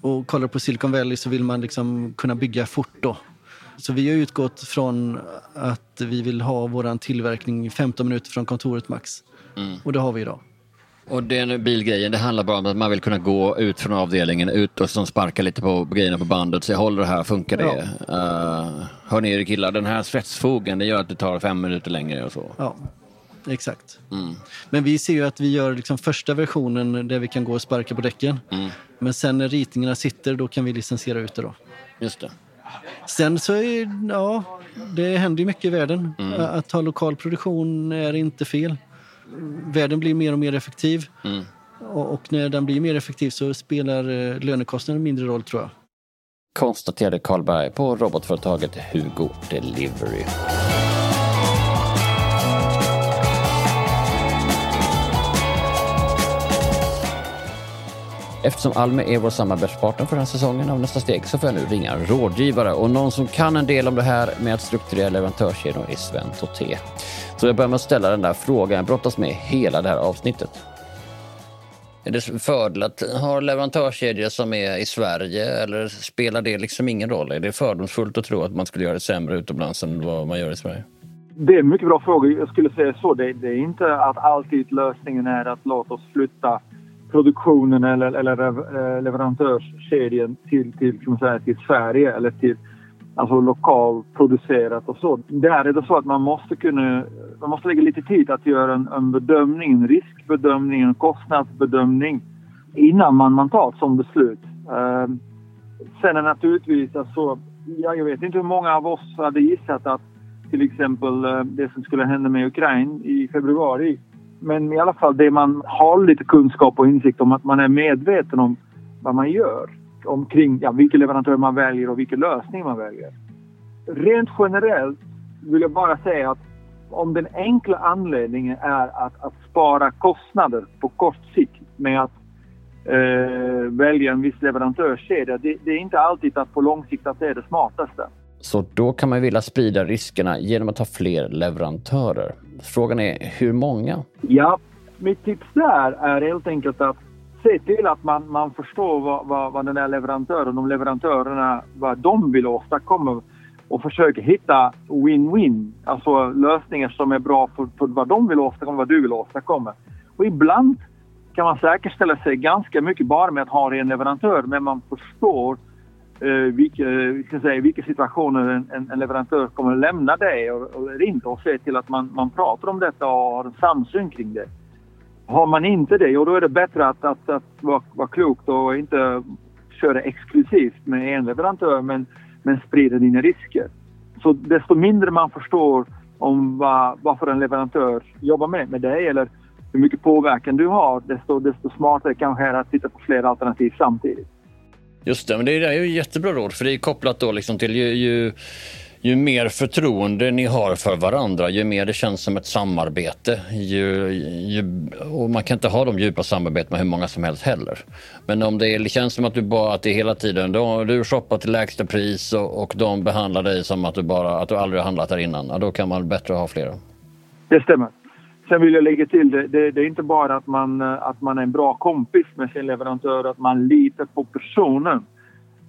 Och 0.00 0.26
kollar 0.26 0.48
på 0.48 0.60
Silicon 0.60 0.92
Valley 0.92 1.16
så 1.16 1.30
vill 1.30 1.44
man 1.44 1.60
liksom 1.60 2.14
kunna 2.16 2.34
bygga 2.34 2.66
fort 2.66 2.92
då. 3.00 3.16
Så 3.76 3.92
vi 3.92 4.10
har 4.10 4.16
utgått 4.16 4.60
från 4.60 5.20
att 5.54 6.00
vi 6.00 6.22
vill 6.22 6.40
ha 6.40 6.66
vår 6.66 6.98
tillverkning 6.98 7.70
15 7.70 8.08
minuter 8.08 8.30
från 8.30 8.46
kontoret 8.46 8.88
max. 8.88 9.22
Och 9.82 9.92
det 9.92 10.00
har 10.00 10.12
vi 10.12 10.20
idag. 10.20 10.40
Och 11.08 11.22
den 11.22 11.64
bilgrejen, 11.64 12.12
det 12.12 12.18
handlar 12.18 12.44
bara 12.44 12.58
om 12.58 12.66
att 12.66 12.76
man 12.76 12.90
vill 12.90 13.00
kunna 13.00 13.18
gå 13.18 13.58
ut 13.58 13.80
från 13.80 13.92
avdelningen, 13.92 14.48
ut 14.48 14.80
och 14.80 14.90
sparka 14.90 15.42
lite 15.42 15.60
på 15.60 15.84
grejerna 15.84 16.18
på 16.18 16.24
bandet. 16.24 16.64
Så 16.64 16.72
jag 16.72 16.78
håller 16.78 17.02
det 17.02 17.08
här, 17.08 17.24
funkar 17.24 17.56
det? 17.56 17.88
Uh, 18.12 18.84
hör 19.06 19.20
ni 19.20 19.30
er 19.30 19.44
killar, 19.44 19.72
den 19.72 19.86
här 19.86 20.02
svetsfogen, 20.02 20.78
det 20.78 20.84
gör 20.84 21.00
att 21.00 21.08
det 21.08 21.14
tar 21.14 21.40
fem 21.40 21.60
minuter 21.60 21.90
längre 21.90 22.24
och 22.24 22.32
så. 22.32 22.50
Ja, 22.56 22.76
exakt. 23.48 23.98
Men 24.70 24.84
vi 24.84 24.98
ser 24.98 25.12
ju 25.12 25.26
att 25.26 25.40
vi 25.40 25.52
gör 25.52 25.74
liksom 25.74 25.98
första 25.98 26.34
versionen 26.34 27.08
där 27.08 27.18
vi 27.18 27.28
kan 27.28 27.44
gå 27.44 27.52
och 27.52 27.62
sparka 27.62 27.94
på 27.94 28.00
däcken. 28.00 28.40
Men 28.98 29.14
sen 29.14 29.38
när 29.38 29.48
ritningarna 29.48 29.94
sitter, 29.94 30.34
då 30.34 30.48
kan 30.48 30.64
vi 30.64 30.72
licensiera 30.72 31.18
ut 31.18 31.34
det 31.34 31.42
då. 31.42 31.54
Just 32.00 32.20
det. 32.20 32.30
Sen 33.06 33.38
så 33.38 33.54
är 33.54 33.90
ja, 34.08 34.44
det 34.96 35.16
händer 35.16 35.40
ju 35.40 35.46
mycket 35.46 35.64
i 35.64 35.70
världen. 35.70 36.12
Att 36.38 36.72
ha 36.72 36.80
lokal 36.80 37.16
produktion 37.16 37.92
är 37.92 38.12
inte 38.14 38.44
fel. 38.44 38.76
Världen 39.66 40.00
blir 40.00 40.14
mer 40.14 40.32
och 40.32 40.38
mer 40.38 40.54
effektiv. 40.54 41.06
Och, 41.80 42.12
och 42.12 42.32
när 42.32 42.48
den 42.48 42.66
blir 42.66 42.80
mer 42.80 42.94
effektiv 42.94 43.30
så 43.30 43.54
spelar 43.54 44.10
eh, 44.10 44.38
lönekostnaden 44.40 45.02
mindre 45.02 45.26
roll 45.26 45.42
tror 45.42 45.62
jag. 45.62 45.70
konstaterade 46.58 47.18
Carl 47.18 47.42
Berg 47.42 47.70
på 47.70 47.96
robotföretaget 47.96 48.76
Hugo 48.92 49.30
Delivery. 49.50 50.24
Eftersom 58.44 58.72
Almi 58.76 59.14
är 59.14 59.18
vår 59.18 59.30
samarbetspartner 59.30 60.06
för 60.06 60.16
den 60.16 60.20
här 60.20 60.26
säsongen 60.26 60.70
av 60.70 60.80
Nästa 60.80 61.00
steg 61.00 61.24
så 61.24 61.38
får 61.38 61.48
jag 61.48 61.54
nu 61.54 61.60
ringa 61.70 61.92
en 61.92 62.06
rådgivare 62.06 62.72
och 62.72 62.90
någon 62.90 63.10
som 63.10 63.26
kan 63.26 63.56
en 63.56 63.66
del 63.66 63.88
om 63.88 63.94
det 63.94 64.02
här 64.02 64.28
med 64.44 64.54
att 64.54 64.60
strukturera 64.60 65.08
leverantörskedjor 65.08 65.84
är 65.90 65.96
Sven 65.96 66.26
Toté. 66.40 66.78
Så 67.36 67.46
jag 67.46 67.56
börjar 67.56 67.68
med 67.68 67.74
att 67.74 67.80
ställa 67.80 68.10
den 68.10 68.22
där 68.22 68.32
frågan 68.32 68.76
jag 68.76 68.86
brottas 68.86 69.18
med 69.18 69.28
hela 69.28 69.82
det 69.82 69.88
här 69.88 69.96
avsnittet. 69.96 70.50
Är 72.04 72.10
det 72.10 72.20
fördel 72.20 72.82
att 72.82 73.02
ha 73.20 73.40
leverantörskedjor 73.40 74.28
som 74.28 74.54
är 74.54 74.78
i 74.78 74.86
Sverige 74.86 75.62
eller 75.62 75.88
spelar 75.88 76.42
det 76.42 76.58
liksom 76.58 76.88
ingen 76.88 77.10
roll? 77.10 77.32
Är 77.32 77.40
det 77.40 77.52
fördomsfullt 77.52 78.18
att 78.18 78.24
tro 78.24 78.42
att 78.42 78.56
man 78.56 78.66
skulle 78.66 78.84
göra 78.84 78.94
det 78.94 79.00
sämre 79.00 79.36
utomlands 79.36 79.82
än 79.82 80.06
vad 80.06 80.26
man 80.26 80.40
gör 80.40 80.50
i 80.50 80.56
Sverige? 80.56 80.84
Det 81.36 81.54
är 81.54 81.58
en 81.58 81.68
mycket 81.68 81.88
bra 81.88 82.00
fråga. 82.00 82.28
Jag 82.28 82.48
skulle 82.48 82.70
säga 82.70 82.94
så. 83.00 83.14
Det, 83.14 83.32
det 83.32 83.48
är 83.48 83.58
inte 83.58 83.94
att 83.94 84.18
alltid 84.18 84.72
lösningen 84.72 85.26
är 85.26 85.44
att 85.44 85.66
låta 85.66 85.94
oss 85.94 86.02
flytta 86.12 86.60
produktionen 87.10 87.84
eller, 87.84 88.12
eller 88.12 88.42
eh, 88.42 89.02
leverantörskedjan 89.02 90.36
till, 90.48 90.72
till, 90.72 91.00
kan 91.00 91.10
man 91.10 91.18
säga, 91.18 91.38
till 91.38 91.56
Sverige 91.66 92.16
eller 92.16 92.30
till 92.30 92.56
alltså 93.14 93.40
lokalproducerat 93.40 94.88
och 94.88 94.96
så. 94.96 95.18
Där 95.28 95.64
är 95.64 95.72
det 95.72 95.86
så 95.86 95.96
att 95.96 96.04
man 96.04 96.20
måste 96.20 96.56
kunna, 96.56 97.04
man 97.40 97.50
måste 97.50 97.68
lägga 97.68 97.82
lite 97.82 98.02
tid 98.02 98.30
att 98.30 98.46
göra 98.46 98.74
en, 98.74 98.88
en 98.88 99.12
bedömning, 99.12 99.72
en 99.72 99.88
riskbedömning, 99.88 100.82
en 100.82 100.94
kostnadsbedömning 100.94 102.22
innan 102.74 103.14
man, 103.16 103.32
man 103.32 103.50
tar 103.50 103.68
ett 103.68 103.78
sådant 103.78 103.98
beslut. 103.98 104.38
Eh, 104.68 105.06
sen 106.00 106.16
är 106.16 106.22
naturligtvis 106.22 106.96
alltså 106.96 107.38
ja, 107.66 107.94
jag 107.94 108.04
vet 108.04 108.22
inte 108.22 108.38
hur 108.38 108.44
många 108.44 108.76
av 108.76 108.86
oss 108.86 109.14
hade 109.16 109.40
gissat 109.40 109.86
att 109.86 110.02
till 110.50 110.62
exempel 110.62 111.24
eh, 111.24 111.40
det 111.44 111.72
som 111.72 111.82
skulle 111.82 112.04
hända 112.04 112.28
med 112.28 112.46
Ukraina 112.46 113.04
i 113.04 113.28
februari. 113.32 113.98
Men 114.40 114.72
i 114.72 114.78
alla 114.78 114.92
fall 114.92 115.16
det 115.16 115.30
man 115.30 115.62
har 115.64 116.04
lite 116.04 116.24
kunskap 116.24 116.78
och 116.78 116.88
insikt 116.88 117.20
om 117.20 117.32
att 117.32 117.44
man 117.44 117.60
är 117.60 117.68
medveten 117.68 118.38
om 118.38 118.56
vad 119.02 119.14
man 119.14 119.30
gör 119.30 119.70
omkring 120.04 120.58
ja, 120.62 120.72
vilken 120.72 121.00
leverantör 121.00 121.36
man 121.36 121.54
väljer 121.54 121.90
och 121.90 121.98
vilken 121.98 122.20
lösning 122.20 122.64
man 122.64 122.78
väljer. 122.78 123.12
Rent 123.86 124.28
generellt 124.38 124.98
vill 125.42 125.62
jag 125.62 125.70
bara 125.70 125.96
säga 125.96 126.30
att 126.30 126.38
om 126.90 127.14
den 127.14 127.26
enkla 127.34 127.76
anledningen 127.76 128.56
är 128.60 129.06
att, 129.06 129.24
att 129.24 129.34
spara 129.50 129.90
kostnader 129.90 130.64
på 130.80 130.88
kort 130.88 131.24
sikt 131.34 131.62
med 131.76 132.02
att 132.02 132.12
eh, 132.84 133.70
välja 133.70 134.12
en 134.12 134.22
viss 134.22 134.42
leverantörskedja, 134.42 135.38
det, 135.38 135.56
det 135.64 135.70
är 135.70 135.78
inte 135.78 135.98
alltid 135.98 136.38
att 136.38 136.54
på 136.54 136.60
lång 136.60 136.84
sikt 136.84 137.06
att 137.06 137.20
det 137.20 137.28
är 137.28 137.34
det 137.34 137.46
smartaste. 137.48 138.08
Så 138.44 138.64
då 138.74 138.92
kan 138.92 139.08
man 139.08 139.22
vilja 139.22 139.40
sprida 139.40 139.84
riskerna 139.84 140.38
genom 140.38 140.68
att 140.68 140.78
ha 140.78 140.84
fler 140.84 141.28
leverantörer. 141.28 142.34
Frågan 142.62 143.00
är 143.00 143.18
hur 143.38 143.52
många? 143.52 144.02
Ja, 144.20 144.58
mitt 144.98 145.24
tips 145.24 145.46
där 145.54 145.92
är 145.92 146.20
helt 146.20 146.46
enkelt 146.46 146.80
att 146.80 146.96
se 147.42 147.58
till 147.58 147.86
att 147.86 148.04
man, 148.04 148.30
man 148.30 148.50
förstår 148.50 149.00
vad, 149.00 149.26
vad, 149.26 149.52
vad 149.52 149.66
den 149.66 149.74
där 149.74 149.88
leverantören, 149.88 150.54
de 150.54 150.68
leverantörerna, 150.68 151.62
vad 151.78 151.98
de 151.98 152.32
vill 152.32 152.46
åstadkomma 152.46 153.22
och 153.68 153.82
försöka 153.82 154.20
hitta 154.20 154.72
win-win, 154.88 155.72
alltså 155.84 156.28
lösningar 156.28 156.88
som 156.88 157.12
är 157.12 157.18
bra 157.18 157.48
för, 157.56 157.68
för 157.78 157.86
vad 157.86 158.08
de 158.08 158.28
vill 158.28 158.38
åstadkomma, 158.38 158.78
vad 158.78 158.88
du 158.88 159.02
vill 159.02 159.12
åstadkomma. 159.12 159.72
Och 160.16 160.26
ibland 160.26 160.76
kan 161.34 161.44
man 161.44 161.58
säkerställa 161.58 162.16
sig 162.16 162.36
ganska 162.36 162.80
mycket 162.80 163.06
bara 163.06 163.30
med 163.30 163.42
att 163.42 163.48
ha 163.48 163.74
en 163.74 163.88
leverantör, 163.88 164.42
men 164.42 164.62
man 164.62 164.82
förstår 164.88 165.56
eh, 166.24 166.54
vilka, 166.54 166.82
eh, 166.90 167.24
ska 167.26 167.40
säga, 167.40 167.60
vilka 167.60 167.82
situationer 167.82 168.48
en, 168.48 168.90
en, 168.92 168.98
leverantör 168.98 169.46
kommer 169.46 169.72
att 169.72 169.78
lämna 169.78 170.16
dig 170.16 170.48
eller 170.48 171.02
inte 171.02 171.28
och 171.28 171.40
se 171.40 171.58
till 171.58 171.76
att 171.76 171.88
man, 171.88 172.10
man 172.14 172.30
pratar 172.30 172.68
om 172.68 172.80
detta 172.80 173.06
och 173.06 173.12
har 173.12 173.44
en 173.44 173.54
samsyn 173.60 174.10
kring 174.10 174.34
det. 174.34 174.46
Har 175.26 175.46
man 175.46 175.64
inte 175.64 175.98
det, 175.98 176.18
och 176.18 176.26
då 176.26 176.34
är 176.34 176.40
det 176.40 176.48
bättre 176.48 176.86
att, 176.86 177.04
att, 177.04 177.28
att 177.28 177.44
vara, 177.60 177.82
vara 177.94 178.08
klokt 178.08 178.48
och 178.48 178.76
inte 178.76 179.22
köra 179.80 180.00
exklusivt 180.00 180.86
med 180.86 181.18
en 181.18 181.24
leverantör 181.24 181.82
men, 181.82 182.06
men 182.42 182.60
sprida 182.66 182.98
dina 182.98 183.20
risker. 183.20 183.68
Så 184.22 184.32
desto 184.32 184.74
mindre 184.74 185.10
man 185.10 185.30
förstår 185.30 185.86
om 186.18 186.58
vad, 186.58 186.98
varför 187.02 187.26
en 187.26 187.38
leverantör 187.38 188.02
jobbar 188.20 188.46
med, 188.46 188.70
med 188.70 188.80
dig 188.80 189.06
eller 189.06 189.28
hur 189.72 189.80
mycket 189.80 190.02
påverkan 190.02 190.56
du 190.56 190.66
har, 190.66 191.02
desto, 191.06 191.40
desto 191.40 191.70
smartare 191.70 192.14
kanske 192.14 192.44
är 192.44 192.52
det 192.52 192.58
att 192.58 192.70
titta 192.70 192.88
på 192.88 192.98
flera 192.98 193.28
alternativ 193.28 193.74
samtidigt. 193.78 194.33
Just 195.04 195.28
det, 195.28 195.36
men 195.36 195.46
det 195.46 195.52
är 195.52 195.72
ju 195.72 195.90
jättebra 195.90 196.32
råd 196.32 196.52
för 196.52 196.64
det 196.64 196.72
är 196.72 196.78
kopplat 196.78 197.20
då 197.20 197.32
liksom 197.32 197.58
till 197.58 197.76
ju, 197.76 197.94
ju, 197.94 198.32
ju 199.00 199.16
mer 199.16 199.48
förtroende 199.48 200.30
ni 200.30 200.44
har 200.44 200.74
för 200.74 200.96
varandra, 200.96 201.50
ju 201.50 201.64
mer 201.64 201.86
det 201.86 201.92
känns 201.92 202.20
som 202.20 202.36
ett 202.36 202.46
samarbete. 202.46 203.40
Ju, 203.52 204.12
ju, 204.48 204.90
och 205.10 205.30
man 205.30 205.42
kan 205.42 205.56
inte 205.56 205.68
ha 205.68 205.84
de 205.84 205.98
djupa 205.98 206.22
samarbeten 206.22 206.68
med 206.70 206.80
hur 206.80 206.86
många 206.86 207.08
som 207.08 207.24
helst 207.24 207.42
heller. 207.42 207.78
Men 208.26 208.42
om 208.42 208.58
det, 208.58 208.74
är, 208.74 208.78
det 208.78 208.88
känns 208.88 209.14
som 209.14 209.24
att 209.24 209.34
du 209.34 209.42
bara, 209.42 209.74
att 209.74 209.82
det 209.82 209.90
är 209.90 209.94
hela 209.94 210.14
tiden, 210.14 210.52
då, 210.52 210.84
du 210.84 211.04
shoppar 211.04 211.38
till 211.38 211.52
lägsta 211.52 211.84
pris 211.84 212.32
och, 212.32 212.62
och 212.62 212.72
de 212.76 213.04
behandlar 213.04 213.42
dig 213.42 213.64
som 213.64 213.84
att 213.84 213.94
du, 213.94 214.02
bara, 214.02 214.40
att 214.40 214.48
du 214.48 214.56
aldrig 214.56 214.80
har 214.80 214.84
handlat 214.84 215.08
där 215.08 215.18
innan, 215.18 215.46
ja, 215.46 215.58
då 215.58 215.72
kan 215.72 215.88
man 215.88 216.08
bättre 216.08 216.34
ha 216.34 216.48
flera. 216.48 216.74
Det 217.48 217.62
stämmer. 217.62 218.03
Sen 218.48 218.60
vill 218.60 218.74
jag 218.74 218.84
lägga 218.84 219.06
till 219.06 219.30
det, 219.30 219.46
det, 219.46 219.70
det, 219.70 219.80
är 219.80 219.86
inte 219.86 220.02
bara 220.02 220.36
att 220.36 220.46
man, 220.46 220.80
eh, 220.80 221.02
att 221.02 221.20
man 221.20 221.38
är 221.38 221.42
en 221.42 221.52
bra 221.52 221.74
kompis 221.74 222.26
med 222.34 222.50
sin 222.50 222.66
leverantör, 222.66 223.24
att 223.24 223.38
man 223.38 223.68
litar 223.68 224.04
på 224.04 224.24
personen. 224.24 225.06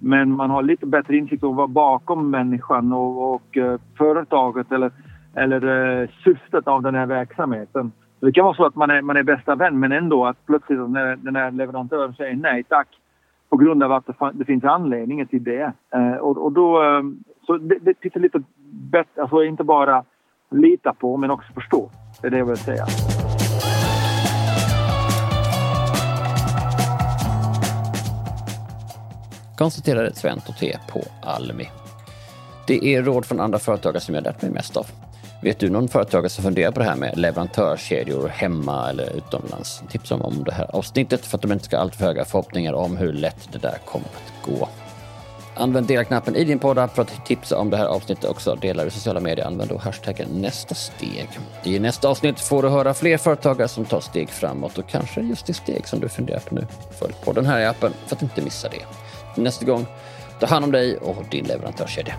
Men 0.00 0.30
man 0.30 0.50
har 0.50 0.62
lite 0.62 0.86
bättre 0.86 1.16
insikt 1.16 1.42
om 1.42 1.56
vad 1.56 1.70
bakom 1.70 2.30
människan 2.30 2.92
och, 2.92 3.34
och 3.34 3.56
eh, 3.56 3.80
företaget 3.98 4.72
eller, 4.72 4.90
eller 5.34 6.00
eh, 6.02 6.08
syftet 6.24 6.68
av 6.68 6.82
den 6.82 6.94
här 6.94 7.06
verksamheten. 7.06 7.92
Så 8.20 8.26
det 8.26 8.32
kan 8.32 8.44
vara 8.44 8.54
så 8.54 8.66
att 8.66 8.74
man 8.74 8.90
är, 8.90 9.02
man 9.02 9.16
är 9.16 9.22
bästa 9.22 9.54
vän 9.54 9.80
men 9.80 9.92
ändå 9.92 10.26
att 10.26 10.46
plötsligt 10.46 10.90
när 10.90 11.16
den 11.16 11.36
här 11.36 11.50
leverantören 11.50 12.14
säger 12.14 12.36
nej 12.36 12.64
tack 12.68 12.88
på 13.48 13.56
grund 13.56 13.82
av 13.82 13.92
att 13.92 14.06
det, 14.06 14.30
det 14.32 14.44
finns 14.44 14.64
anledningar 14.64 15.24
till 15.24 15.44
det. 15.44 15.72
Och, 16.20 16.44
och 16.44 16.52
då, 16.52 16.82
så 17.46 17.58
det, 17.58 17.78
det 17.80 17.94
tittar 17.94 18.20
lite 18.20 18.42
bättre, 18.90 19.22
alltså 19.22 19.44
inte 19.44 19.64
bara 19.64 20.04
lita 20.50 20.92
på 20.92 21.16
men 21.16 21.30
också 21.30 21.52
förstå. 21.52 21.90
Det 22.26 22.28
är 22.28 22.30
det 22.30 22.38
jag 22.38 22.46
vill 22.46 22.56
säga. 22.56 22.86
Konstaterade 29.56 30.14
Sven 30.14 30.40
T 30.60 30.78
på 30.88 31.04
Almi. 31.22 31.68
Det 32.66 32.86
är 32.86 33.02
råd 33.02 33.26
från 33.26 33.40
andra 33.40 33.58
företagare 33.58 34.00
som 34.00 34.14
jag 34.14 34.24
lärt 34.24 34.42
mig 34.42 34.50
mest 34.50 34.76
av. 34.76 34.86
Vet 35.42 35.58
du 35.58 35.70
någon 35.70 35.88
företagare 35.88 36.28
som 36.28 36.44
funderar 36.44 36.72
på 36.72 36.78
det 36.78 36.86
här 36.86 36.96
med 36.96 37.18
leverantörskedjor 37.18 38.28
hemma 38.28 38.90
eller 38.90 39.16
utomlands? 39.16 39.82
Tipsa 39.90 40.14
om 40.14 40.44
det 40.44 40.52
här 40.52 40.76
avsnittet 40.76 41.26
för 41.26 41.38
att 41.38 41.42
de 41.42 41.52
inte 41.52 41.64
ska 41.64 41.76
ha 41.76 41.82
alltför 41.82 42.04
höga 42.04 42.24
förhoppningar 42.24 42.72
om 42.72 42.96
hur 42.96 43.12
lätt 43.12 43.48
det 43.52 43.58
där 43.58 43.78
kommer 43.84 44.06
att 44.06 44.46
gå. 44.46 44.68
Använd 45.58 45.86
dela-knappen 45.86 46.36
i 46.36 46.44
din 46.44 46.58
poddapp 46.58 46.94
för 46.94 47.02
att 47.02 47.26
tipsa 47.26 47.58
om 47.58 47.70
det 47.70 47.76
här 47.76 47.86
avsnittet 47.86 48.24
också. 48.24 48.54
Dela 48.54 48.86
i 48.86 48.90
sociala 48.90 49.20
medier. 49.20 49.46
Använd 49.46 49.70
då 49.70 49.78
hashtaggen 49.78 50.28
nästa 50.28 50.74
steg. 50.74 51.28
I 51.64 51.78
nästa 51.78 52.08
avsnitt 52.08 52.40
får 52.40 52.62
du 52.62 52.68
höra 52.68 52.94
fler 52.94 53.16
företagare 53.18 53.68
som 53.68 53.84
tar 53.84 54.00
steg 54.00 54.30
framåt 54.30 54.78
och 54.78 54.88
kanske 54.88 55.20
just 55.20 55.46
det 55.46 55.54
steg 55.54 55.88
som 55.88 56.00
du 56.00 56.08
funderar 56.08 56.40
på 56.40 56.54
nu. 56.54 56.66
Följ 56.98 57.14
på 57.24 57.32
den 57.32 57.46
här 57.46 57.66
appen 57.66 57.92
för 58.06 58.16
att 58.16 58.22
inte 58.22 58.42
missa 58.42 58.68
det. 58.68 59.42
Nästa 59.42 59.66
gång, 59.66 59.86
ta 60.40 60.46
hand 60.46 60.64
om 60.64 60.72
dig 60.72 60.96
och 60.96 61.24
din 61.30 61.44
leverantörskedja. 61.44 62.14